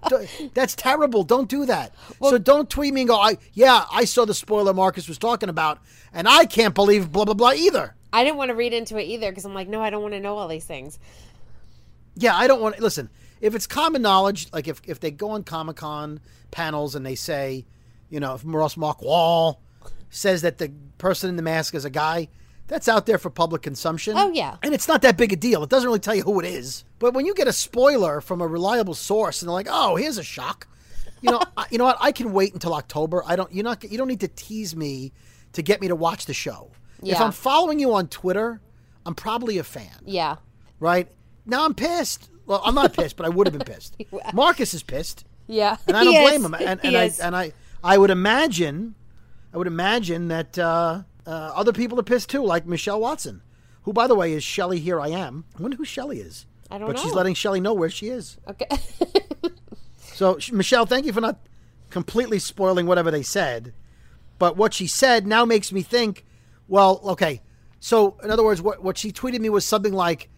[0.54, 1.22] That's terrible.
[1.22, 1.94] Don't do that.
[2.20, 5.48] so don't tweet me and go, "I yeah, I saw the spoiler Marcus was talking
[5.48, 5.78] about,
[6.12, 9.04] and I can't believe blah blah blah either." I didn't want to read into it
[9.04, 10.98] either because I'm like, no, I don't want to know all these things.
[12.16, 13.08] Yeah, I don't want to listen.
[13.40, 17.14] If it's common knowledge, like if, if they go on Comic Con panels and they
[17.14, 17.64] say,
[18.08, 19.56] you know, if Ross Marquand
[20.10, 22.28] says that the person in the mask is a guy,
[22.66, 24.14] that's out there for public consumption.
[24.16, 24.56] Oh, yeah.
[24.62, 25.62] And it's not that big a deal.
[25.64, 26.84] It doesn't really tell you who it is.
[26.98, 30.18] But when you get a spoiler from a reliable source and they're like, oh, here's
[30.18, 30.68] a shock.
[31.20, 31.96] You know, I, you know what?
[32.00, 33.22] I can wait until October.
[33.26, 33.52] I don't.
[33.52, 33.82] You're not.
[33.82, 35.12] You don't need to tease me
[35.52, 36.70] to get me to watch the show.
[37.02, 38.60] If I'm following you on Twitter,
[39.06, 40.36] I'm probably a fan Yeah.
[40.78, 41.08] right?
[41.46, 42.28] Now I'm pissed.
[42.50, 43.94] Well, I'm not pissed, but I would have been pissed.
[44.34, 45.76] Marcus is pissed, Yeah.
[45.86, 46.28] and I don't is.
[46.28, 46.54] blame him.
[46.54, 47.20] And, He and I is.
[47.20, 47.52] and I
[47.84, 48.96] I would imagine,
[49.54, 53.40] I would imagine that uh, uh, other people are pissed too, like Michelle Watson,
[53.82, 54.80] who, by the way, is Shelly.
[54.80, 55.44] Here I am.
[55.56, 56.44] I wonder who Shelly is.
[56.72, 58.36] I don't but she's letting Shelly know where she is.
[58.48, 58.66] okay.
[60.14, 61.38] So Michelle, thank you for not
[61.88, 63.72] completely spoiling whatever they said.
[64.38, 66.26] But what she said now makes me think.
[66.68, 67.40] Well, okay.
[67.78, 70.28] So in other words, what what she tweeted me was something like,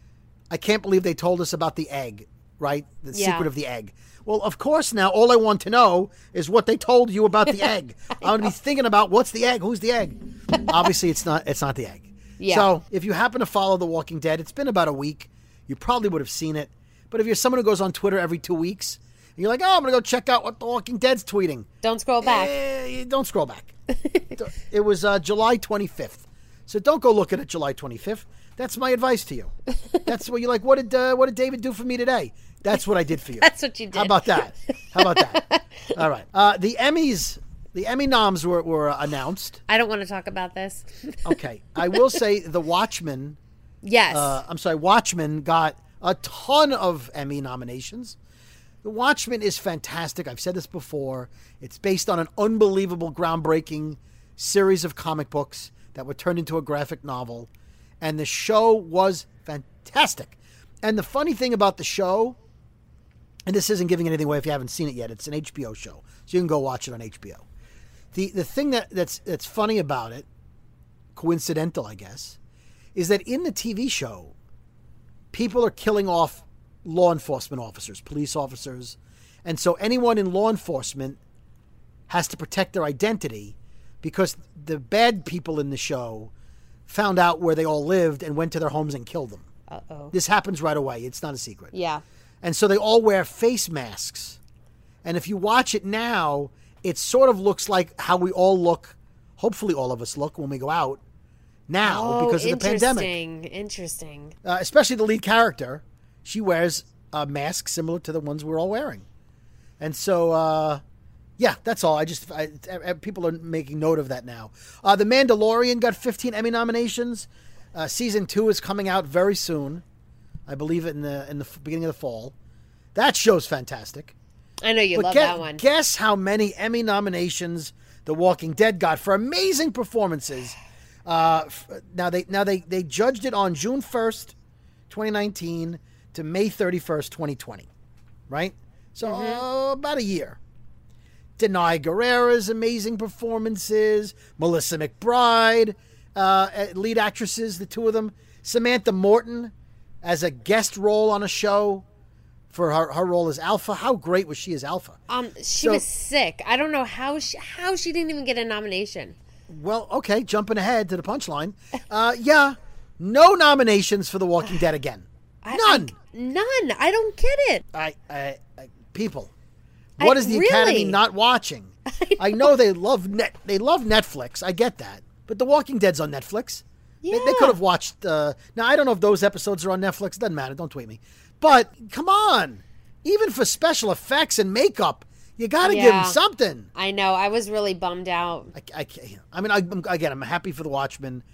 [0.52, 2.26] "I can't believe they told us about the egg,
[2.60, 2.84] right?
[3.02, 3.26] The Yeah.
[3.32, 3.92] secret of the egg."
[4.24, 4.92] Well, of course.
[4.92, 7.96] Now all I want to know is what they told you about the egg.
[8.10, 9.62] I'm going to be thinking about what's the egg?
[9.62, 10.16] Who's the egg?
[10.68, 11.46] Obviously, it's not.
[11.48, 12.02] It's not the egg.
[12.38, 12.54] Yeah.
[12.56, 15.28] So if you happen to follow The Walking Dead, it's been about a week.
[15.66, 16.68] You probably would have seen it.
[17.10, 18.98] But if you're someone who goes on Twitter every two weeks,
[19.36, 21.64] and you're like, oh, I'm going to go check out what The Walking Dead's tweeting.
[21.82, 22.48] don't scroll back.
[22.50, 23.74] Eh, don't scroll back.
[24.72, 26.26] it was uh, July 25th.
[26.66, 28.24] So don't go looking at it July 25th.
[28.56, 29.50] That's my advice to you.
[30.04, 30.64] That's what you're like.
[30.64, 32.32] What did uh, what did David do for me today?
[32.62, 33.40] That's what I did for you.
[33.42, 33.96] That's what you did.
[33.96, 34.54] How about that?
[34.92, 35.64] How about that?
[35.96, 36.24] All right.
[36.32, 37.38] Uh, the Emmys,
[37.74, 39.62] the Emmy noms were, were announced.
[39.68, 40.84] I don't want to talk about this.
[41.26, 41.62] Okay.
[41.74, 43.36] I will say The Watchmen
[43.82, 44.16] yes.
[44.16, 48.16] uh, I'm sorry, Watchmen got a ton of Emmy nominations.
[48.82, 50.26] The Watchmen is fantastic.
[50.26, 51.28] I've said this before.
[51.60, 53.96] It's based on an unbelievable, groundbreaking
[54.34, 57.48] series of comic books that were turned into a graphic novel.
[58.02, 60.36] And the show was fantastic.
[60.82, 62.36] And the funny thing about the show,
[63.46, 65.74] and this isn't giving anything away if you haven't seen it yet, it's an HBO
[65.74, 67.46] show, so you can go watch it on HBO.
[68.14, 70.26] The the thing that, that's that's funny about it,
[71.14, 72.38] coincidental, I guess,
[72.94, 74.34] is that in the TV show,
[75.30, 76.42] people are killing off
[76.84, 78.98] law enforcement officers, police officers,
[79.44, 81.18] and so anyone in law enforcement
[82.08, 83.56] has to protect their identity
[84.02, 86.32] because the bad people in the show
[86.86, 89.44] found out where they all lived and went to their homes and killed them.
[89.68, 90.10] Uh oh.
[90.12, 91.00] This happens right away.
[91.04, 91.74] It's not a secret.
[91.74, 92.00] Yeah.
[92.42, 94.38] And so they all wear face masks.
[95.04, 96.50] And if you watch it now,
[96.82, 98.96] it sort of looks like how we all look,
[99.36, 101.00] hopefully all of us look when we go out
[101.68, 103.04] now Oh, because of the pandemic.
[103.04, 103.44] interesting.
[103.44, 104.34] Interesting.
[104.44, 105.82] Uh, especially the lead character.
[106.22, 109.02] She wears a mask similar to the ones we're all wearing.
[109.80, 110.80] And so, uh,
[111.42, 111.98] yeah, that's all.
[111.98, 112.48] I just, I,
[112.86, 114.50] I- people are making note of that now.
[114.84, 117.26] Uh, the Mandalorian got 15 Emmy nominations.
[117.74, 119.82] Uh, season two is coming out very soon.
[120.46, 122.32] I believe it in the in the beginning of the fall.
[122.94, 124.14] That show's fantastic.
[124.62, 125.56] I know you But love that one.
[125.56, 127.72] guess how many Emmy nominations
[128.04, 130.54] The Walking Dead got for amazing performances.
[131.06, 134.36] Uh, f- now they now they they judged it on June first,
[134.90, 135.78] 2019
[136.14, 137.68] to May 31st, 2020,
[138.28, 138.52] right?
[138.92, 139.44] So Mm-hmm.
[139.44, 140.38] uh, about a year.
[141.42, 145.74] Danai Gurira's amazing performances, Melissa McBride,
[146.14, 146.18] uh,
[146.54, 149.52] uh, lead actresses, the two of them, Samantha Morton
[150.02, 151.84] as a guest role on a show
[152.50, 153.74] for her, her role as Alpha.
[153.74, 154.98] How great was she as Alpha?
[155.08, 156.42] Um, she So- was sick.
[156.46, 159.14] I don't know how she how she didn't even get a nomination.
[159.60, 161.54] Well, okay, jumping ahead to the punchline.
[161.90, 162.54] Uh, yeah,
[162.98, 165.04] no nominations for The Walking Dead again.
[165.44, 165.90] I- None.
[166.14, 166.76] I, none.
[166.78, 167.64] I don't get it.
[167.74, 169.30] I, I, I people.
[169.98, 171.68] I- What is the Academy not watching?
[172.20, 172.56] I know.
[172.56, 173.36] they love net.
[173.44, 174.42] They love Netflix.
[174.42, 176.62] I get that, but The Walking Dead's on Netflix.
[177.02, 178.06] They, they could have watched.
[178.06, 180.16] Uh, now I don't know if those episodes are on Netflix.
[180.18, 180.54] Doesn't matter.
[180.54, 181.00] Don't tweet me.
[181.40, 182.62] But come on,
[183.02, 185.04] even for special effects and makeup,
[185.36, 186.66] you got to give them something.
[186.76, 187.14] I know.
[187.14, 188.46] I was really bummed out.
[188.54, 191.24] I, I, can't- I mean, I, I'm- again, I'm happy for the Watchmen.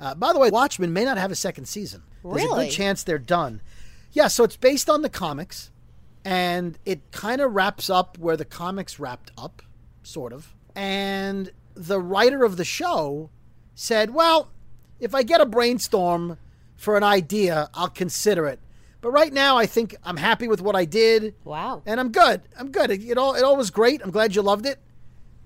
[0.00, 2.02] Uh, by the way, Watchmen may not have a second season.
[2.22, 3.60] There's a good chance they're done.
[4.12, 5.70] Yeah, so it's based on the comics,
[6.24, 9.62] and it kind of wraps up where the comics wrapped up,
[10.02, 10.54] sort of.
[10.74, 13.30] And the writer of the show
[13.74, 14.50] said, "Well,
[15.00, 16.38] if I get a brainstorm
[16.76, 18.60] for an idea, I'll consider it.
[19.00, 21.82] But right now, I think I'm happy with what I did, Wow.
[21.86, 22.42] and I'm good.
[22.58, 22.90] I'm good.
[22.90, 24.02] It, it all it all was great.
[24.02, 24.78] I'm glad you loved it.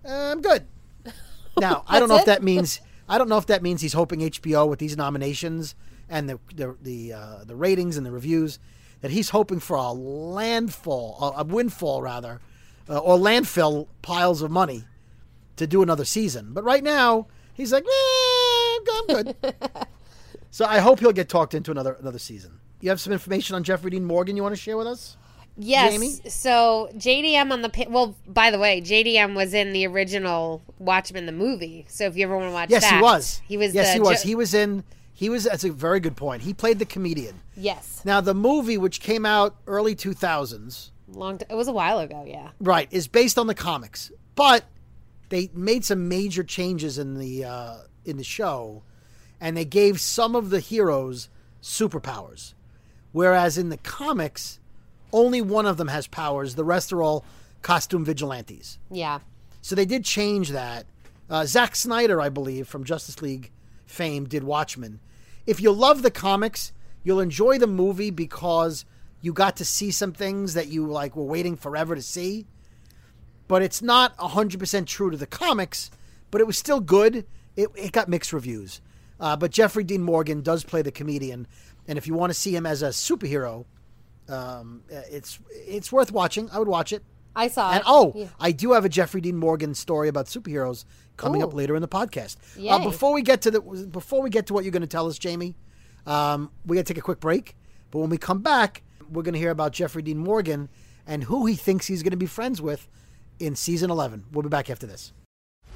[0.07, 0.67] Uh, I'm good."
[1.61, 3.93] Now, I don't know That's if that means I don't know if that means he's
[3.93, 5.75] hoping HBO with these nominations
[6.09, 8.59] and the the the, uh, the ratings and the reviews
[9.03, 12.41] that he's hoping for a landfall, a, a windfall rather,
[12.89, 14.85] uh, or landfill piles of money
[15.57, 16.53] to do another season.
[16.55, 19.37] But right now, he's like, eh, I'm good.
[20.51, 22.61] so I hope he'll get talked into another another season.
[22.81, 25.17] You have some information on Jeffrey Dean Morgan you want to share with us?
[25.57, 25.93] Yes.
[25.93, 26.31] Jamie?
[26.31, 28.17] So JDM on the well.
[28.27, 31.85] By the way, JDM was in the original Watchmen the movie.
[31.89, 33.43] So if you ever want to watch Yes, that, he was.
[33.47, 33.75] He was.
[33.75, 34.23] Yes, he was.
[34.23, 34.85] Jo- he was in.
[35.13, 35.45] He was.
[35.45, 36.43] That's a very good point.
[36.43, 37.42] He played the comedian.
[37.57, 38.03] Yes.
[38.05, 41.39] Now the movie, which came out early two thousands, Long.
[41.39, 42.25] T- it was a while ago.
[42.27, 42.51] Yeah.
[42.61, 44.65] right, is based on the comics, but
[45.29, 48.83] they made some major changes in the uh, in the show,
[49.41, 51.29] and they gave some of the heroes
[51.63, 52.55] superpowers,
[53.13, 54.59] whereas in the comics,
[55.13, 56.55] only one of them has powers.
[56.55, 57.25] The rest are all
[57.63, 58.79] costume vigilantes.
[58.91, 59.21] Yeah.
[59.61, 60.87] So they did change that.
[61.31, 63.51] Uh, Zack Snyder, I believe, from Justice League
[63.87, 65.01] fame, did Watchmen.
[65.47, 66.73] If you love the comics,
[67.05, 68.85] you'll enjoy the movie because
[69.21, 72.47] you got to see some things that you like were waiting forever to see.
[73.49, 75.91] But it's not 100% true to the comics,
[76.31, 77.27] but it was still good.
[77.57, 78.81] It, it got mixed reviews.
[79.21, 81.47] Uh, but Jeffrey Dean Morgan does play the comedian.
[81.87, 83.65] And if you want to see him as a superhero,
[84.29, 86.49] um, uh, it's it's worth watching.
[86.51, 87.03] I would watch it.
[87.35, 87.85] I saw And it.
[87.87, 88.29] oh, Yeah.
[88.39, 90.85] I do have a Jeffrey Dean Morgan story about superheroes
[91.17, 92.37] coming up later in the podcast.
[92.75, 95.07] Uh, before we get to the before we get to what you're going to tell
[95.07, 95.55] us, Jamie,
[96.07, 97.57] um, we got to take a quick break.
[97.91, 100.69] But when we come back, we're going to hear about Jeffrey Dean Morgan
[101.07, 102.89] and who he thinks he's going to be friends with
[103.39, 104.25] in season 11.
[104.33, 105.13] We'll be back after this.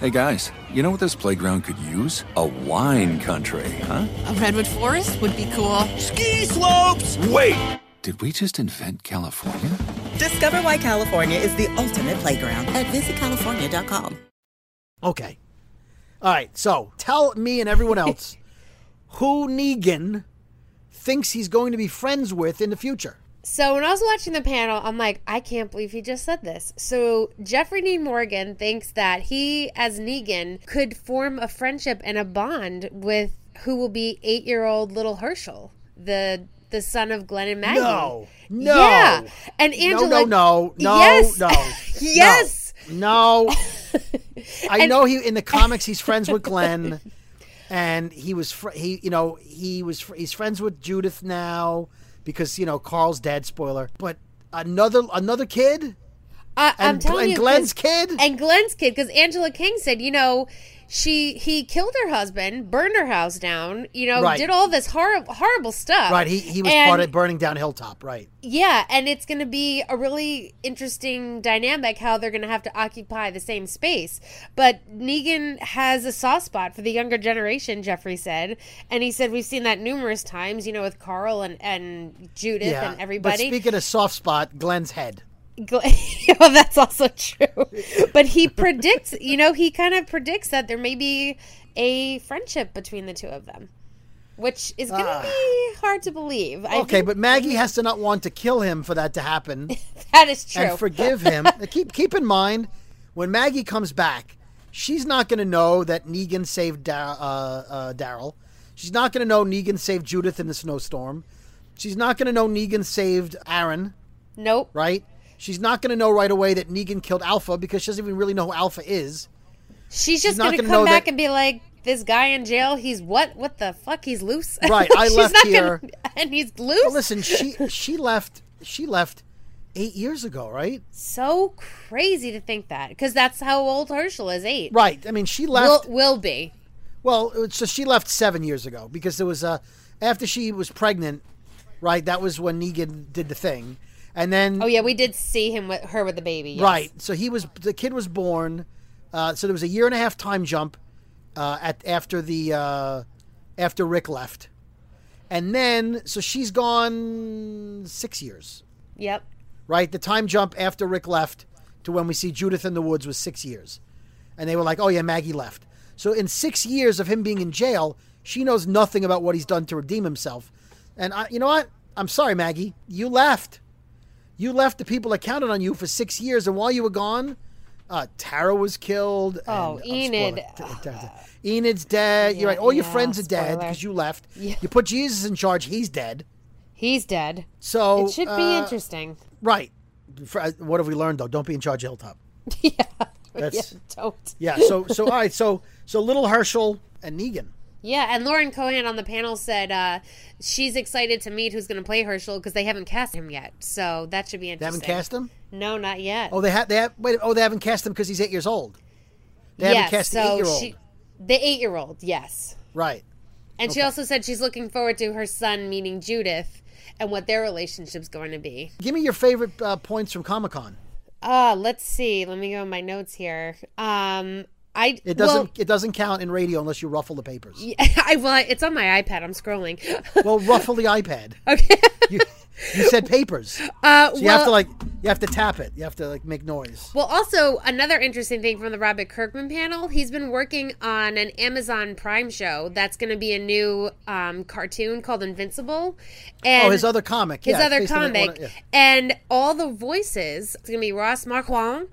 [0.00, 2.24] Hey guys, you know what this playground could use?
[2.36, 4.06] A wine country, huh?
[4.28, 5.80] A redwood forest would be cool.
[5.98, 7.18] Ski slopes!
[7.28, 7.78] Wait!
[8.00, 9.76] Did we just invent California?
[10.16, 14.16] Discover why California is the ultimate playground at visitcalifornia.com.
[15.02, 15.38] Okay.
[16.22, 16.56] All right.
[16.56, 18.38] So tell me and everyone else
[19.18, 20.24] who Negan
[20.90, 23.18] thinks he's going to be friends with in the future.
[23.42, 26.42] So when I was watching the panel, I'm like, I can't believe he just said
[26.42, 26.72] this.
[26.76, 32.24] So Jeffrey Dean Morgan thinks that he, as Negan, could form a friendship and a
[32.24, 37.48] bond with who will be eight year old little Hershel, the the son of Glenn
[37.48, 37.80] and Maggie.
[37.80, 38.28] No.
[38.48, 38.76] No.
[38.76, 39.22] Yeah.
[39.58, 40.08] And Angela.
[40.08, 41.38] No, no, no, no, yes.
[41.38, 41.48] no.
[42.00, 42.74] yes.
[42.90, 43.44] No.
[43.44, 43.54] no.
[44.70, 47.00] I know he in the comics he's friends with Glenn,
[47.70, 51.88] and he was fr- he you know he was fr- he's friends with Judith now
[52.24, 53.46] because you know Carl's dead.
[53.46, 53.90] Spoiler.
[53.98, 54.16] But
[54.52, 55.96] another another kid.
[56.56, 58.10] I, I'm And- telling and you, Glenn's kid?
[58.20, 60.48] and Glenn's kid, because Angela Kang said, you know,
[60.92, 64.36] she he killed her husband, burned her house down, you know, Right.
[64.36, 66.10] did all this horrible horrible stuff.
[66.10, 66.26] Right.
[66.26, 68.02] He he was And- part of burning down Hilltop.
[68.02, 68.28] Right.
[68.42, 72.62] Yeah, and it's going to be a really interesting dynamic how they're going to have
[72.64, 74.18] to occupy the same space.
[74.56, 78.56] But Negan has a soft spot for the younger generation, Jeffrey said.
[78.90, 82.72] And he said we've seen that numerous times, you know, with Carl and, and Judith
[82.72, 82.90] Yeah.
[82.92, 83.44] and everybody.
[83.44, 85.22] But speaking of soft spot, Glenn's head.
[86.38, 87.66] Well, that's also true.
[88.14, 91.38] But he predicts, you know, he kind of predicts that there may be
[91.76, 93.68] a friendship between the two of them,
[94.36, 96.64] which is going to be hard to believe.
[96.64, 96.80] I Ah.
[96.82, 99.68] Okay, think but Maggie has to not want to kill him for that to happen.
[100.12, 100.62] that is true.
[100.62, 101.46] and forgive him.
[101.70, 102.68] keep keep in mind
[103.14, 104.36] when Maggie comes back,
[104.70, 108.34] she's not going to know that Negan saved da- uh, uh, Daryl.
[108.76, 111.24] She's not going to know Negan saved Judith in the snowstorm.
[111.76, 113.92] She's not going to know Negan saved Aaron,
[114.36, 114.70] Nope.
[114.72, 115.04] right?
[115.40, 118.14] She's not going to know right away that Negan killed Alpha because she doesn't even
[118.14, 119.26] really know who Alpha is.
[119.90, 123.00] She's just going to come back that- and be like, this guy in jail, he's
[123.00, 123.34] what?
[123.36, 124.04] What the fuck?
[124.04, 124.58] He's loose.
[124.68, 126.82] Right, I left not here- gonna- and he's loose.
[126.84, 129.22] But listen, she she left she left
[129.74, 130.82] eight years ago, right?
[130.90, 134.44] so crazy to think that because that's how old Hershel is.
[134.44, 134.72] Eight.
[134.74, 135.02] Right.
[135.06, 135.88] I mean, she Will left.
[135.88, 136.52] will be.
[137.02, 139.62] Well, so she left seven years ago because there was a
[140.02, 141.22] after she was pregnant,
[141.80, 142.04] right?
[142.04, 143.78] That was when Negan did the thing,
[144.14, 146.52] and then Oh yeah, we did see him with her with the baby.
[146.52, 146.62] yes.
[146.62, 147.02] right.
[147.02, 148.66] So he was the kid was born.
[149.12, 150.76] Uh, so there was a year and a half time jump
[151.36, 153.02] uh, at after the uh,
[153.58, 154.48] after Rick left,
[155.28, 158.62] and then so she's gone six years,
[158.96, 159.22] Yep.
[159.66, 159.90] right?
[159.90, 161.46] The time jump after Rick left
[161.84, 163.80] to when we see Judith in the woods was six years,
[164.38, 167.40] and they were like, "Oh yeah, Maggie left." So in six years of him being
[167.40, 170.50] in jail, she knows nothing about what he's done to redeem himself.
[170.96, 171.68] And I, you know what?
[171.96, 172.74] I'm sorry, Maggie.
[172.88, 173.59] You left.
[174.40, 176.88] You left the people that counted on you for six years, and while you were
[176.88, 177.36] gone,
[177.90, 179.38] uh, Tara was killed.
[179.46, 180.42] Oh, and, Enid.
[180.56, 181.10] spoiler,
[181.44, 182.38] Enid's dead.
[182.38, 182.56] You're right.
[182.56, 184.26] All your yeah, friends are dead because you left.
[184.36, 184.54] Yeah.
[184.62, 185.66] You put Jesus in charge.
[185.66, 186.24] He's dead.
[186.72, 187.44] He's dead.
[187.58, 189.18] So it should be uh, interesting.
[189.42, 189.72] Right.
[190.34, 191.28] Uh, what have we learned though?
[191.28, 192.16] Don't be in charge of Hilltop.
[192.62, 192.70] yeah.
[193.34, 193.78] That's yeah.
[193.94, 194.34] Don't.
[194.38, 194.56] yeah.
[194.56, 195.34] So so all right.
[195.34, 197.48] So so little Hershel and Negan.
[197.82, 200.00] Yeah, and Lauren Cohan on the panel said uh,
[200.40, 203.54] she's excited to meet who's going to play Hershel because they haven't cast him yet.
[203.58, 204.80] So that should be interesting.
[204.80, 205.30] They haven't cast him.
[205.50, 206.30] No, not yet.
[206.32, 206.68] Oh, they have.
[206.68, 206.92] They have.
[206.98, 207.18] Wait.
[207.22, 208.78] Oh, they haven't cast him because he's eight years old.
[209.56, 210.60] They yes, haven't cast the so eight-year-old.
[210.60, 210.74] she,
[211.18, 212.56] the eight-year-old, yes.
[212.72, 213.02] Right.
[213.58, 216.62] And she also said she's looking forward to her son meeting Judith
[216.98, 218.72] and what their relationship's going to be.
[218.78, 220.78] Give me your favorite uh, points from Comic Con.
[221.22, 222.24] Uh, let's see.
[222.24, 223.56] Let me go in my notes here.
[223.76, 225.36] Um, I It doesn't.
[225.36, 227.56] Well, it doesn't count in radio unless you ruffle the papers.
[227.62, 229.22] Yeah, I well, it's on my iPad.
[229.22, 229.78] I'm scrolling.
[230.24, 231.32] Well, ruffle the iPad.
[231.48, 231.80] okay.
[232.10, 232.20] You,
[232.76, 233.60] You said papers.
[233.82, 234.68] Uh, So you have to like
[235.02, 235.72] you have to tap it.
[235.74, 236.90] You have to like make noise.
[236.94, 241.30] Well, also another interesting thing from the Robert Kirkman panel, he's been working on an
[241.38, 245.96] Amazon Prime show that's going to be a new um, cartoon called Invincible.
[246.44, 247.44] And oh, his other comic.
[247.44, 248.48] his yeah, other comic, one- yeah.
[248.74, 250.54] and all the voices.
[250.56, 251.88] It's going to be Ross Marquand,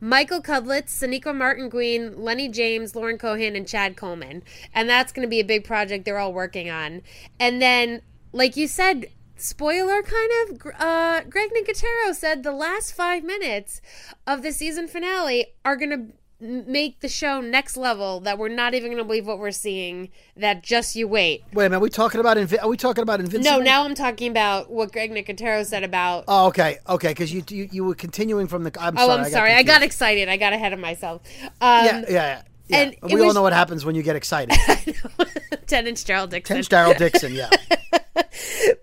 [0.00, 4.42] Michael Cudlitz, Sonequa Martin Green, Lenny James, Lauren Cohan, and Chad Coleman,
[4.74, 7.02] and that's going to be a big project they're all working on.
[7.40, 9.06] And then, like you said.
[9.38, 10.66] Spoiler, kind of.
[10.80, 13.82] Uh, Greg Nicotero said the last five minutes
[14.26, 18.20] of the season finale are going to make the show next level.
[18.20, 20.10] That we're not even going to believe what we're seeing.
[20.36, 21.44] That just you wait.
[21.52, 21.78] Wait a minute.
[21.78, 23.58] Are we talking about Invi- Are we talking about Invincible?
[23.58, 26.24] No, now I'm talking about what Greg Nicotero said about.
[26.28, 27.08] Oh, okay, okay.
[27.08, 28.72] Because you, you you were continuing from the.
[28.80, 29.24] I'm oh, sorry.
[29.24, 29.52] I'm sorry.
[29.52, 29.84] I got confused.
[29.84, 30.28] excited.
[30.28, 31.22] I got ahead of myself.
[31.42, 32.42] Um, Yeah, yeah, yeah.
[32.68, 32.78] Yeah.
[32.78, 34.56] and we all was- know what happens when you get excited.
[35.66, 36.56] Ten inch Gerald Dixon.
[36.56, 37.32] Tench Daryl Dixon.
[37.32, 37.50] Yeah.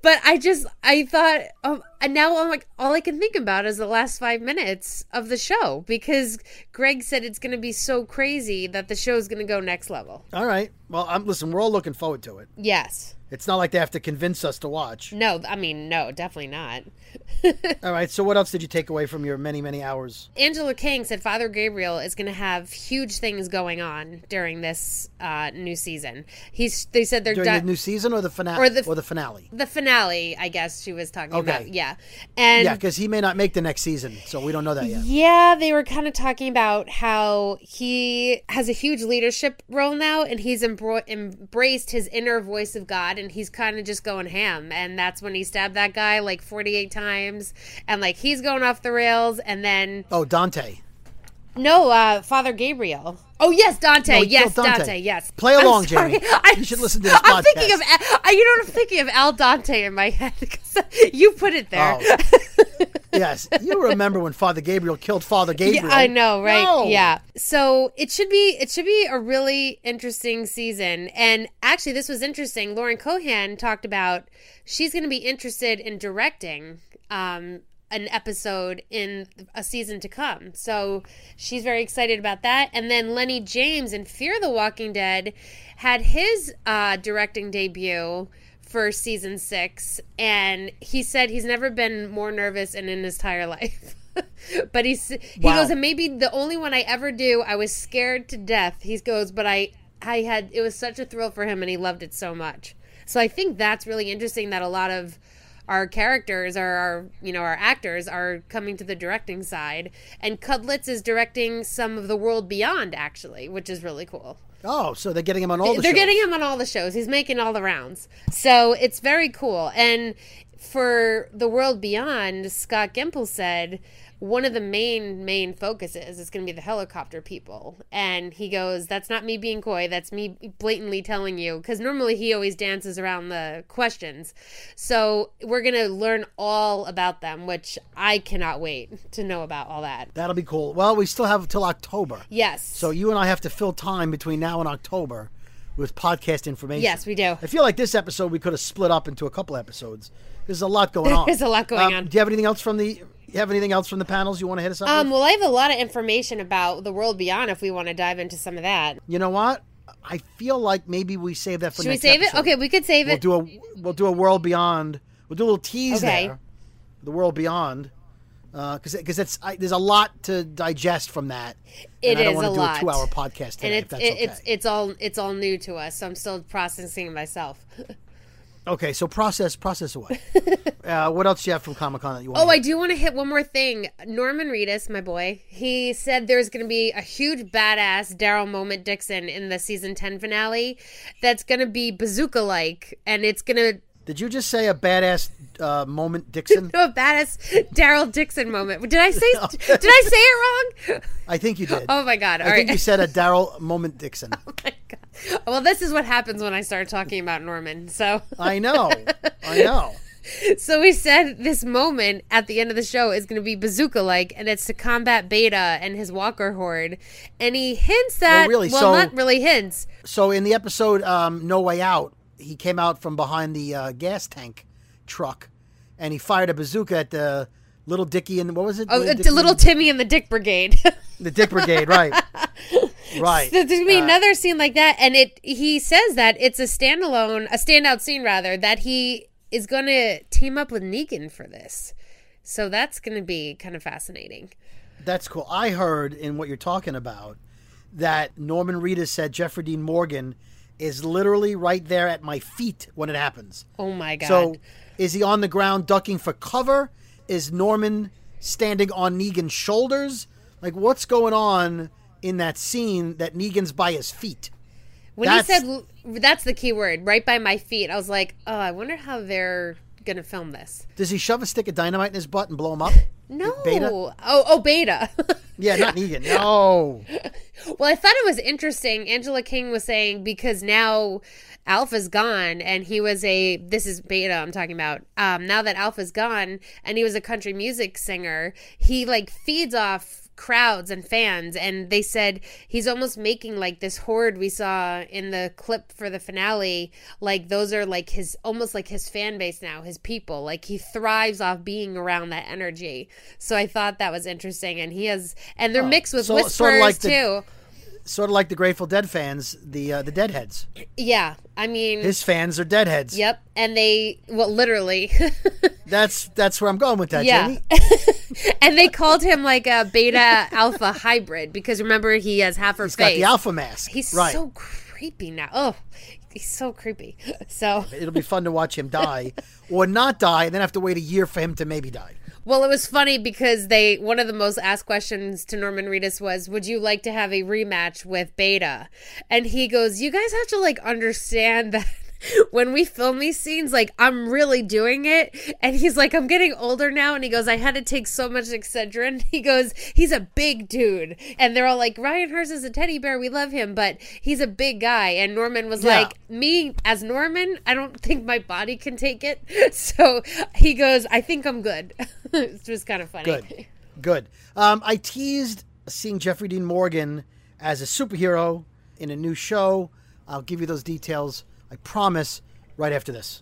[0.02, 3.66] But I just, I thought, um, and now I'm like, all I can think about
[3.66, 6.38] is the last five minutes of the show because
[6.72, 9.90] Greg said it's going to be so crazy that the show's going to go next
[9.90, 10.26] level.
[10.34, 10.72] All right.
[10.94, 11.52] Well, I'm listen.
[11.52, 12.48] We're all looking forward to it.
[12.56, 13.16] Yes.
[13.32, 15.12] It's not like they have to convince us to watch.
[15.12, 16.84] No, I mean, no, definitely not.
[17.84, 18.12] All right.
[18.12, 20.30] So what else did you take away from your many many hours?
[20.38, 25.10] Angela Kang said Father Gabriel is going to have huge things going on during this
[25.20, 26.26] uh, new season.
[26.52, 26.86] He's.
[26.92, 27.60] They said they're During done.
[27.62, 28.60] the new season or the finale?
[28.60, 29.50] Or the- or the finale?
[29.52, 31.56] the finale, I guess she was talking Okay.
[31.56, 31.68] about.
[31.74, 31.96] Yeah,
[32.38, 34.86] and Yeah, because he may not make the next season, so we don't know that
[34.86, 35.06] yet.
[35.06, 40.22] Yeah, they were kind of talking about how he has a huge leadership role now
[40.24, 44.28] and he's embro- embraced his inner voice of God and he's kind of just going
[44.28, 44.72] ham.
[44.72, 47.54] And that's when he stabbed that guy like 48 times
[47.88, 49.40] and like he's going off the rails.
[49.40, 50.80] And then, Oh, Dante.
[51.56, 53.18] no, uh, Father Gabriel.
[53.40, 54.14] Oh, yes, Dante.
[54.14, 54.78] No, yes, Dante.
[54.78, 54.98] Dante.
[55.00, 55.32] Yes.
[55.32, 55.86] Play along.
[55.86, 56.20] Jamie.
[56.24, 58.32] I- You should listen to this I'm thinking of, podcast.
[58.32, 60.78] You know what I'm thinking of Al Dante in my head because
[61.14, 61.98] you put it there.
[62.02, 62.18] Oh.
[63.14, 65.88] yes, you remember when Father Gabriel killed Father Gabriel?
[65.88, 66.64] Yeah, I know, right?
[66.64, 66.88] No.
[66.88, 67.20] Yeah.
[67.36, 71.10] So it should be it should be a really interesting season.
[71.10, 72.76] And actually, this was interesting.
[72.76, 74.30] Lauren Cohan talked about
[74.66, 76.80] she's going to be interested in directing
[77.10, 77.62] um,
[77.92, 80.54] an episode in a season to come.
[80.54, 81.04] So
[81.38, 82.70] she's very excited about that.
[82.74, 85.34] And then Lenny James in Fear the Walking Dead
[85.78, 88.28] had his uh, directing debut
[88.74, 93.46] for season six, and he said he's never been more nervous in, in his entire
[93.60, 93.94] life.
[94.72, 95.62] but he's he Wow.
[95.62, 98.82] goes, and maybe the only one I ever do, I was scared to death.
[98.82, 101.78] He goes, but I I had it was such a thrill for him, and he
[101.78, 102.76] loved it so much.
[103.06, 105.20] So I think that's really interesting that a lot of
[105.68, 110.42] our characters or our you know our actors are coming to the directing side and
[110.42, 115.12] Cudlitz is directing some of the world beyond actually which is really cool Oh, so
[115.14, 115.96] they're getting him on all the they're shows.
[116.00, 116.94] getting him on all the shows.
[116.94, 118.08] He's making all the rounds.
[118.32, 119.72] So it's very cool.
[119.76, 120.16] And
[120.58, 123.80] for the world beyond, Scott Gimple said
[124.24, 127.82] one of the main main focuses is going to be the helicopter people.
[127.92, 129.90] And he goes, "That's not me being coy.
[129.90, 134.34] That's me blatantly telling you." Because normally he always dances around the questions.
[134.78, 139.68] So we're going to learn all about them, which I cannot wait to know about
[139.68, 140.12] all that.
[140.14, 140.74] That'll be cool.
[140.74, 142.22] Well, we still have till October.
[142.30, 142.64] Yes.
[142.64, 145.32] So you and I have to fill time between now and October
[145.76, 146.84] with podcast information.
[146.84, 147.38] Yes, we do.
[147.42, 150.12] I feel like this episode we could have split up into a couple episodes.
[150.46, 151.26] There's a lot going on.
[151.26, 152.06] There's a lot going Um, on.
[152.06, 153.02] Do you have anything else from the?
[153.28, 155.14] You have anything else from the panels you want to hit us up Um, with?
[155.14, 157.94] well, I have a lot of information about the world beyond if we want to
[157.96, 159.00] dive into some of that.
[159.08, 159.64] You know what?
[160.06, 162.34] I feel like maybe we save that for Should we save it?
[162.36, 163.22] Okay, we could save We'll it.
[163.22, 165.00] do a we'll do a world beyond.
[165.28, 166.28] We'll do a little tease Okay.
[166.28, 166.40] there.
[167.04, 167.90] The world beyond.
[168.52, 171.58] Because because it's I, there's a lot to digest from that.
[172.04, 172.78] It and I don't want a to do lot.
[172.78, 173.68] a two hour podcast today.
[173.68, 174.24] and if it's that's it, okay.
[174.26, 177.66] it's it's all it's all new to us, so I'm still processing myself.
[178.66, 180.20] Okay, so process process away.
[180.86, 182.46] uh, what else do you have from Comic Con that you want?
[182.46, 183.90] Oh, I do want to hit one more thing.
[184.06, 188.86] Norman Reedus, my boy, he said there's going to be a huge badass Daryl Moment
[188.86, 190.78] Dixon in the season 10 finale
[191.22, 194.74] that's going to be bazooka like, and it's going to Did you just say a
[194.74, 195.30] badass
[195.60, 196.66] uh, moment, Dixon?
[196.74, 197.38] a badass
[197.74, 198.82] Daryl Dixon moment.
[198.90, 201.02] Did I say did I say it wrong?
[201.28, 201.86] I think you did.
[201.88, 202.42] Oh my god!
[202.42, 202.58] All I right.
[202.58, 204.32] think you said a Daryl moment, Dixon.
[204.34, 205.40] Oh my God.
[205.48, 207.88] Well, this is what happens when I start talking about Norman.
[207.88, 208.92] So, I know.
[209.46, 209.94] I know.
[210.58, 213.56] so we said this moment at the end of the show is going to be
[213.56, 216.98] bazooka like, and it's to combat Beta and his Walker horde.
[217.40, 218.70] And he hints that, Oh, really?
[218.70, 219.86] well, So- not really hints.
[220.06, 223.92] So in the episode um, No Way Out, he came out from behind the uh,
[223.92, 224.66] gas tank
[225.08, 225.50] truck,
[225.98, 227.48] and he fired a bazooka at the
[227.86, 228.88] little Dicky and what was it?
[228.92, 230.80] Oh, Little little Timmy and the Dick Brigade.
[231.20, 232.14] the Dick Brigade, right?
[233.20, 233.52] right.
[233.52, 236.64] There's gonna be Uh, another scene like that, and it he says that it's a
[236.64, 241.46] standalone, a standout scene rather that he is going to team up with Negan for
[241.46, 241.94] this.
[242.42, 244.50] So that's going to be kind of fascinating.
[245.06, 245.46] That's cool.
[245.48, 247.38] I heard in what you're talking about
[247.94, 250.34] that Norman Reedus said Jeffrey Dean Morgan
[250.84, 253.66] is literally right there at my feet when it happens.
[253.80, 254.28] Oh my god.
[254.28, 254.56] So
[254.98, 256.92] is he on the ground ducking for cover?
[257.28, 258.12] Is Norman
[258.42, 260.28] standing on Negan's shoulders?
[260.62, 261.90] Like what's going on
[262.22, 264.50] in that scene that Negan's by his feet?
[265.16, 268.36] when that's- he said that's the key word, right by my feet, I was like,
[268.46, 271.76] "Oh, I wonder how they're going to film this." Does he shove a stick of
[271.76, 272.94] dynamite in his butt and blow him up?
[273.38, 273.54] No.
[273.64, 273.90] Beta?
[273.92, 275.10] Oh, oh, Beta.
[275.60, 276.26] Yeah, not Negan.
[276.26, 277.06] No.
[277.78, 279.08] Well, I thought it was interesting.
[279.08, 281.22] Angela Kang was saying because now
[281.68, 285.04] Alpha's gone and he was a this is beta I'm talking about.
[285.16, 289.76] Um now that Alpha's gone and he was a country music singer, he like feeds
[289.76, 295.02] off crowds and fans and they said he's almost making like this horde we saw
[295.04, 299.38] in the clip for the finale like those are like his almost like his fan
[299.38, 303.08] base now his people like he thrives off being around that energy
[303.38, 306.54] so i thought that was interesting and he has and they're mixed with so- whispers
[306.56, 307.44] sort of like the- too
[308.06, 310.68] sort of like the Grateful Dead fans, the uh, the Deadheads.
[310.98, 313.18] Yeah, I mean, His fans are Deadheads.
[313.18, 315.10] yep, and they well, literally,
[315.86, 317.62] That's that's where I'm going with that, yeah, Jamie.
[318.62, 322.86] and they called him like a beta alpha hybrid because remember he has half her
[322.86, 323.92] He's got the alpha mask.
[323.92, 324.34] He's right.
[324.34, 325.50] so creepy now.
[325.54, 325.76] Oh,
[326.32, 327.18] he's so creepy.
[327.48, 329.34] So It'll be fun to watch him die
[329.70, 332.16] or not die, and then have to wait a year for him to maybe die.
[332.46, 336.20] Well, it was funny because they one of the most asked questions to Norman Reedus
[336.20, 338.90] was, "Would you like to have a rematch with Beta?"
[339.30, 341.88] And he goes, "You guys have to like understand that."
[342.52, 346.54] When we film these scenes, like I'm really doing it, and he's like, I'm getting
[346.54, 349.24] older now, and he goes, I had to take so much Excedrin.
[349.32, 353.00] He goes, he's a big dude, and they're all like, Ryan Hurst is a teddy
[353.00, 355.10] bear, we love him, but he's a big guy.
[355.10, 356.00] And Norman was Yeah.
[356.02, 359.42] like, me as Norman, I don't think my body can take it.
[359.74, 360.22] So
[360.56, 361.94] he goes, I think I'm good.
[362.32, 363.26] it was kind of funny.
[363.26, 363.66] Good.
[364.02, 364.30] Good.
[364.56, 367.24] Um, I teased seeing Jeffrey Dean Morgan
[367.60, 368.64] as a superhero
[369.00, 369.90] in a new show.
[370.28, 371.44] I'll give you those details,
[371.74, 372.44] I promise,
[372.78, 373.42] right after this.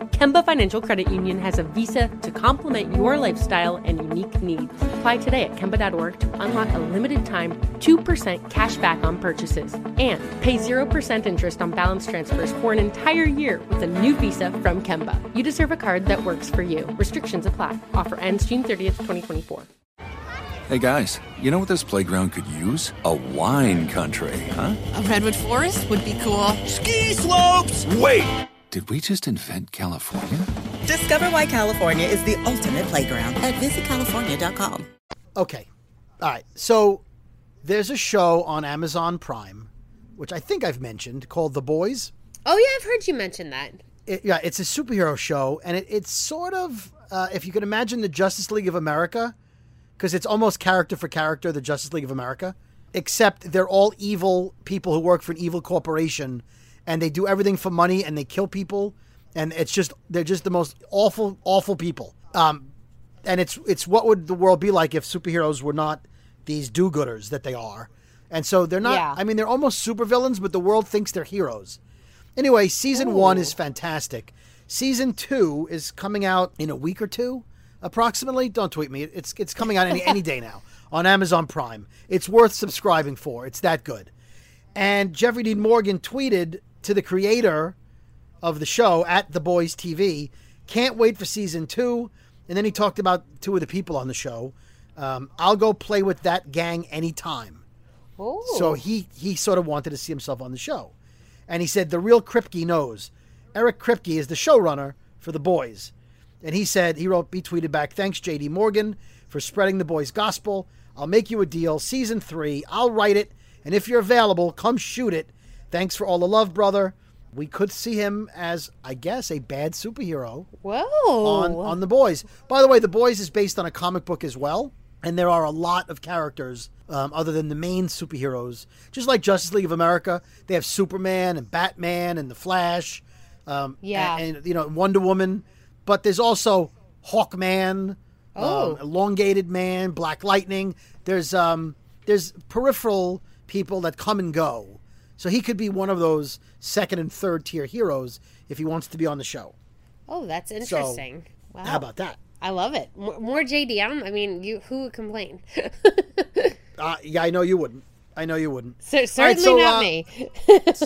[0.11, 4.71] Kemba Financial Credit Union has a visa to complement your lifestyle and unique needs.
[4.81, 10.21] Apply today at Kemba.org to unlock a limited time 2% cash back on purchases and
[10.41, 14.83] pay 0% interest on balance transfers for an entire year with a new visa from
[14.83, 15.17] Kemba.
[15.35, 16.85] You deserve a card that works for you.
[16.99, 17.79] Restrictions apply.
[17.93, 19.63] Offer ends June 30th, 2024.
[20.67, 22.93] Hey guys, you know what this playground could use?
[23.03, 24.75] A wine country, huh?
[24.95, 26.47] A redwood forest would be cool.
[26.65, 27.85] Ski slopes!
[27.97, 28.47] Wait!
[28.71, 30.39] Did we just invent California?
[30.87, 34.87] Discover why California is the ultimate playground at visitcalifornia.com.
[35.35, 35.67] Okay.
[36.21, 36.45] All right.
[36.55, 37.01] So
[37.65, 39.69] there's a show on Amazon Prime,
[40.15, 42.13] which I think I've mentioned, called The Boys.
[42.45, 43.73] Oh yeah, I've heard you mention that.
[44.07, 47.63] It, yeah, it's a superhero show, and it, it's sort of, uh, if you can
[47.63, 49.35] imagine the Justice League of America,
[49.97, 52.55] because it's almost character for character, the Justice League of America,
[52.93, 56.41] except they're all evil people who work for an evil corporation,
[56.87, 58.93] and they do everything for money, and they kill people,
[59.35, 62.15] and it's just they're just the most awful, awful people.
[62.33, 62.71] Um,
[63.23, 66.05] and it's it's what would the world be like if superheroes were not
[66.45, 67.89] these do-gooders that they are,
[68.29, 68.93] and so they're not.
[68.93, 69.13] Yeah.
[69.17, 71.79] I mean, they're almost supervillains, but the world thinks they're heroes.
[72.37, 74.33] Anyway, season one is fantastic.
[74.67, 77.43] Season two is coming out in a week or two,
[77.81, 78.47] approximately.
[78.47, 79.03] Don't tweet me.
[79.03, 81.87] It's it's coming out any any day now on Amazon Prime.
[82.09, 83.45] It's worth subscribing for.
[83.45, 84.11] It's that good.
[84.75, 87.75] And Jeffrey Dean Morgan tweeted to the creator
[88.41, 90.29] of the show at The Boys TV,
[90.67, 92.09] can't wait for season two.
[92.47, 94.53] And then he talked about two of the people on the show,
[94.97, 97.63] Um, I'll go play with that gang anytime.
[98.19, 98.43] Oh.
[98.57, 100.91] So he he sort of wanted to see himself on the show,
[101.47, 103.09] and he said the real Kripke knows.
[103.55, 105.91] Eric Kripke is the showrunner for the boys,
[106.43, 108.49] and he said he wrote he tweeted back, "Thanks J.D.
[108.49, 108.95] Morgan
[109.27, 110.67] for spreading the boys' gospel.
[110.95, 112.63] I'll make you a deal, season three.
[112.69, 113.31] I'll write it,
[113.63, 115.29] and if you're available, come shoot it.
[115.71, 116.93] Thanks for all the love, brother."
[117.33, 120.83] We could see him as, I guess, a bad superhero Whoa.
[121.07, 122.25] on on the boys.
[122.49, 125.29] By the way, the boys is based on a comic book as well, and there
[125.29, 128.65] are a lot of characters um, other than the main superheroes.
[128.91, 133.01] Just like Justice League of America, they have Superman and Batman and the Flash,
[133.47, 134.17] um, Yeah.
[134.17, 135.45] and, and, you know Wonder Woman.
[135.85, 136.69] But there's also
[137.07, 137.95] Hawkman,
[138.35, 138.73] Oh.
[138.73, 140.75] um, Elongated Man, Black Lightning.
[141.05, 144.80] There's um, there's peripheral people that come and go.
[145.21, 148.19] So he could be one of those second and third tier heroes
[148.49, 149.53] if he wants to be on the show.
[150.09, 151.27] oh, that's interesting.
[151.53, 151.63] wow.
[151.63, 152.17] How about that?
[152.41, 152.89] I love it.
[152.95, 154.03] More, more JDM.
[154.03, 155.43] I mean, you who would complain?
[156.79, 157.83] Uh, yeah, I know you wouldn't.
[158.17, 158.81] I know you wouldn't.
[158.81, 160.07] Cer- certainly so, not uh, me.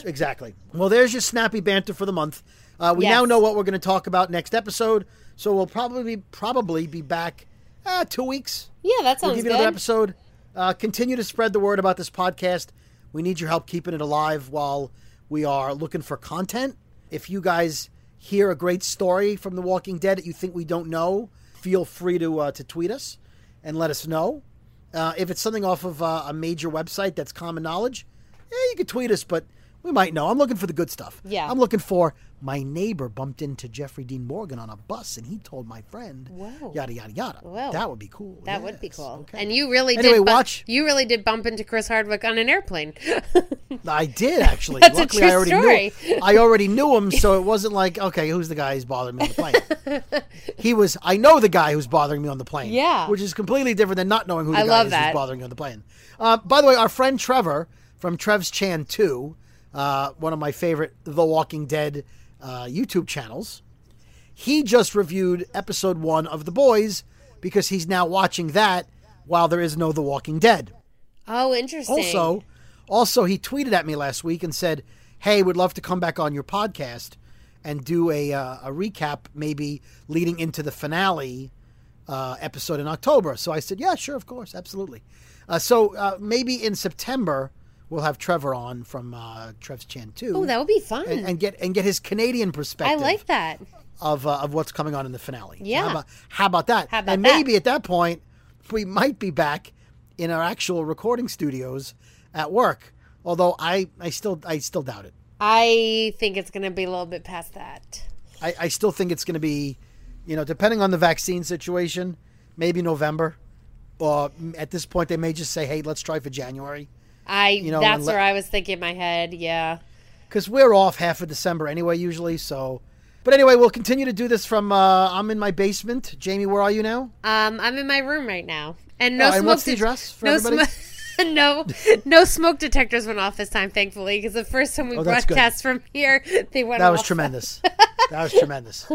[0.04, 0.54] exactly.
[0.74, 2.44] Well, there's your snappy banter for the month.
[2.78, 5.06] Uh, we now know what we're going to talk about next episode,
[5.38, 7.46] so we'll probably probably be back
[7.86, 8.72] uh, two weeks.
[8.84, 9.52] yeah, that We'll give you good.
[9.54, 10.16] another episode.
[10.54, 12.72] Uh, continue to spread the word about this podcast.
[13.14, 14.92] We need your help keeping it alive while
[15.30, 16.78] we are looking for content.
[17.10, 20.66] If you guys hear a great story from The Walking Dead that you think we
[20.66, 21.30] don't know,
[21.62, 23.18] feel free to uh, to tweet us
[23.64, 24.44] and let us know.
[24.94, 28.06] Uh, if it's something off of uh, a major website that's common knowledge,
[28.52, 29.46] yeah, you can tweet us, but
[29.84, 30.30] we might know.
[30.30, 31.22] I'm looking for the good stuff.
[31.26, 31.50] Yeah.
[31.50, 35.40] I'm looking for my neighbor bumped into Jeffrey Dean Morgan on a bus and he
[35.40, 36.74] told my friend, Whoa.
[36.76, 37.40] yada, yada, yada.
[37.42, 37.72] Whoa.
[37.72, 38.38] That would be cool.
[38.46, 39.20] That would be cool.
[39.22, 39.42] Okay.
[39.42, 40.26] And you really Anyway, did.
[40.26, 40.64] bu- watch.
[40.68, 42.94] You really did bump into Chris Hardwick on an airplane.
[43.88, 44.82] I did actually.
[44.82, 45.94] That's a true I already story.
[46.08, 46.20] knew.
[46.22, 49.24] I already knew him, so it wasn't like, okay, who's the guy who's bothering me
[49.24, 50.04] on the plane?
[50.58, 50.98] he was.
[51.02, 52.72] I know the guy who's bothering me on the plane.
[52.74, 53.10] Yeah.
[53.10, 55.06] which is completely different than not knowing who the I guy love is that.
[55.08, 55.84] who's bothering you on the plane.
[56.20, 57.68] Uh, by the way, our friend Trevor
[57.98, 59.36] from Trev's Chan Two,
[59.74, 62.04] uh, one of my favorite The Walking Dead
[62.46, 63.64] uh, YouTube channels,
[64.34, 67.04] he just reviewed episode one of The Boys
[67.42, 68.88] because he's now watching that
[69.26, 70.72] while there is no The Walking Dead.
[71.28, 71.96] oh, interesting.
[71.96, 72.44] Also,
[72.88, 74.84] also he tweeted at me last week and said,
[75.20, 77.16] "Hey, would love to come back on your podcast
[77.64, 81.52] and do a uh, a recap, maybe leading into the finale
[82.08, 85.02] uh, episode in October." So I said, "Yeah, sure, of course, absolutely."
[85.50, 87.52] Uh, so uh, maybe in September
[87.90, 91.08] we'll have Trevor on from uh, Trev's Chan too, oh, that would be fun.
[91.08, 93.00] and, and get and get his Canadian perspective.
[93.00, 93.60] I like that.
[94.02, 95.58] of uh, of what's coming on in the finale.
[95.60, 95.84] So Yeah.
[95.84, 96.90] how about, how about that?
[96.90, 97.36] How about and that?
[97.36, 98.22] maybe at that point,
[98.72, 99.72] we might be back
[100.18, 101.94] in our actual recording studios
[102.34, 102.94] at work.
[103.24, 105.14] Although I, I still I still doubt it.
[105.40, 108.04] I think it's going to be a little bit past that.
[108.42, 109.78] I, I still think it's going to be,
[110.26, 112.18] you know, depending on the vaccine situation,
[112.56, 113.36] maybe November.
[114.00, 116.88] Or at this point, they may just say, "Hey, let's try for January,"
[117.28, 119.34] I know, that's where I was thinking in my head.
[119.34, 119.80] Yeah.
[120.30, 122.38] because we're off half of December anyway, usually.
[122.38, 122.82] So,
[123.24, 124.72] but anyway, we'll continue to do this from.
[124.72, 126.16] Uh, I'm in my basement.
[126.20, 127.10] Jamie, where are you now?
[127.24, 129.46] Um, I'm in my room right now, and no Oh, and smoke.
[129.48, 130.64] what's the address for no everybody?
[130.70, 130.82] smo-
[131.34, 131.66] no,
[132.06, 135.06] no smoke detectors went off this time, thankfully, because the first time we Oh, good.
[135.12, 136.86] broadcast from here, they went off.
[136.86, 136.92] That off.
[137.00, 137.62] was tremendous.
[138.12, 138.92] that was tremendous.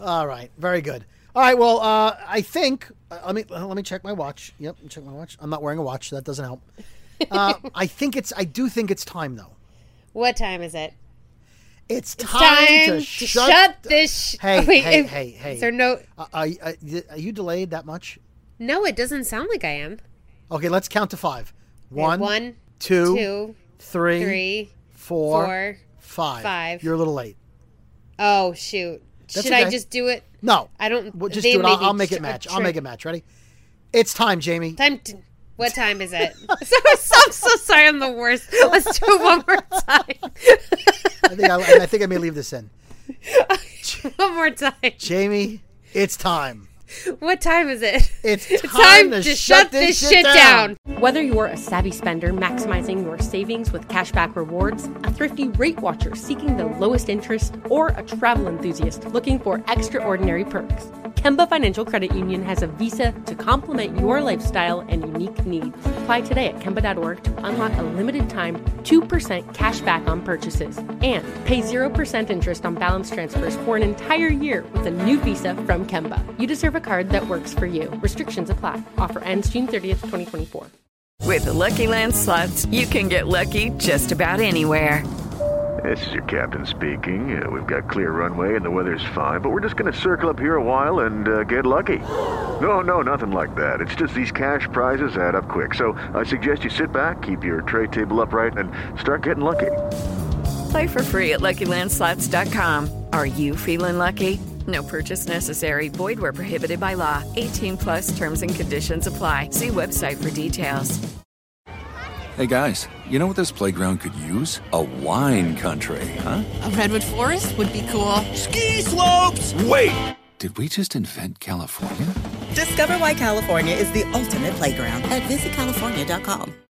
[0.00, 1.04] All right, very good.
[1.36, 4.52] All right, well, uh, I think uh, let me let me check my watch.
[4.58, 5.36] Yep, check my watch.
[5.40, 6.60] I'm not wearing a watch, so that doesn't help.
[7.30, 8.32] Uh, I think it's.
[8.36, 9.52] I do think it's time though.
[10.12, 10.94] What time is it?
[11.88, 13.50] It's It's time, time to, to shut.
[13.50, 14.30] shut this.
[14.30, 15.54] Sh- Hey, Wait, hey, if- hey, hey.
[15.54, 16.00] Is there no?
[16.16, 16.46] Uh, are,
[17.10, 18.18] are, you delayed that much?
[18.58, 19.98] No, it doesn't sound like I am.
[20.50, 21.52] Okay, let's count to five.
[21.92, 25.78] Okay, One, one, two, two, three, three, four, four.
[25.98, 26.42] five.
[26.42, 26.82] five.
[26.82, 27.36] You're a little late.
[28.18, 29.02] Oh shoot!
[29.34, 30.22] That's Should I just do it?
[30.40, 31.14] No, I don't.
[31.14, 31.64] Well, just do it.
[31.66, 32.46] I'll, I'll make it match.
[32.48, 33.04] I'll make it match.
[33.04, 33.24] Ready?
[33.92, 34.72] It's time, Jamie.
[34.74, 34.98] Time.
[35.00, 35.16] To,
[35.56, 36.34] what time is it?
[36.62, 37.86] so, so, I'm so sorry.
[37.86, 38.48] I'm the worst.
[38.52, 40.32] Let's do it one more time.
[41.24, 42.70] I think I, I think I may leave this in.
[44.16, 44.74] one more time.
[44.98, 46.68] Jamie, it's time.
[47.18, 48.10] What time is it?
[48.22, 50.76] It's It's time, time to, to shut, shut this, this shit shit down.
[50.86, 51.00] down.
[51.00, 56.14] Whether you're a savvy spender maximizing your savings with cashback rewards, a thrifty rate watcher
[56.14, 60.86] seeking the lowest interest, or a travel enthusiast looking for extraordinary perks,
[61.24, 65.74] Kemba Financial Credit Union has a visa to complement your lifestyle and unique needs.
[65.86, 71.24] Apply today at Kemba.org to unlock a limited time 2% cash back on purchases and
[71.46, 75.86] pay 0% interest on balance transfers for an entire year with a new visa from
[75.86, 76.22] Kemba.
[76.38, 77.90] You deserve a card that works for you.
[78.02, 78.82] Restrictions apply.
[78.98, 80.66] Offer ends June 30th, 2024.
[81.22, 85.04] With the Lucky Land slots, you can get lucky just about anywhere.
[85.82, 87.42] This is your captain speaking.
[87.42, 90.30] Uh, we've got clear runway and the weather's fine, but we're just going to circle
[90.30, 91.98] up here a while and uh, get lucky.
[91.98, 93.80] No, no, nothing like that.
[93.80, 95.74] It's just these cash prizes add up quick.
[95.74, 99.72] So I suggest you sit back, keep your tray table upright, and start getting lucky.
[100.70, 103.06] Play for free at LuckyLandSlots.com.
[103.12, 104.40] Are you feeling lucky?
[104.66, 105.88] No purchase necessary.
[105.88, 107.22] Void where prohibited by law.
[107.36, 109.50] 18 plus terms and conditions apply.
[109.50, 111.00] See website for details.
[112.36, 114.60] Hey guys, you know what this playground could use?
[114.72, 116.42] A wine country, huh?
[116.62, 118.16] A redwood forest would be cool.
[118.34, 119.54] Ski slopes!
[119.54, 120.16] Wait!
[120.40, 122.12] Did we just invent California?
[122.54, 126.52] Discover why California is the ultimate playground at visitcalifornia.com.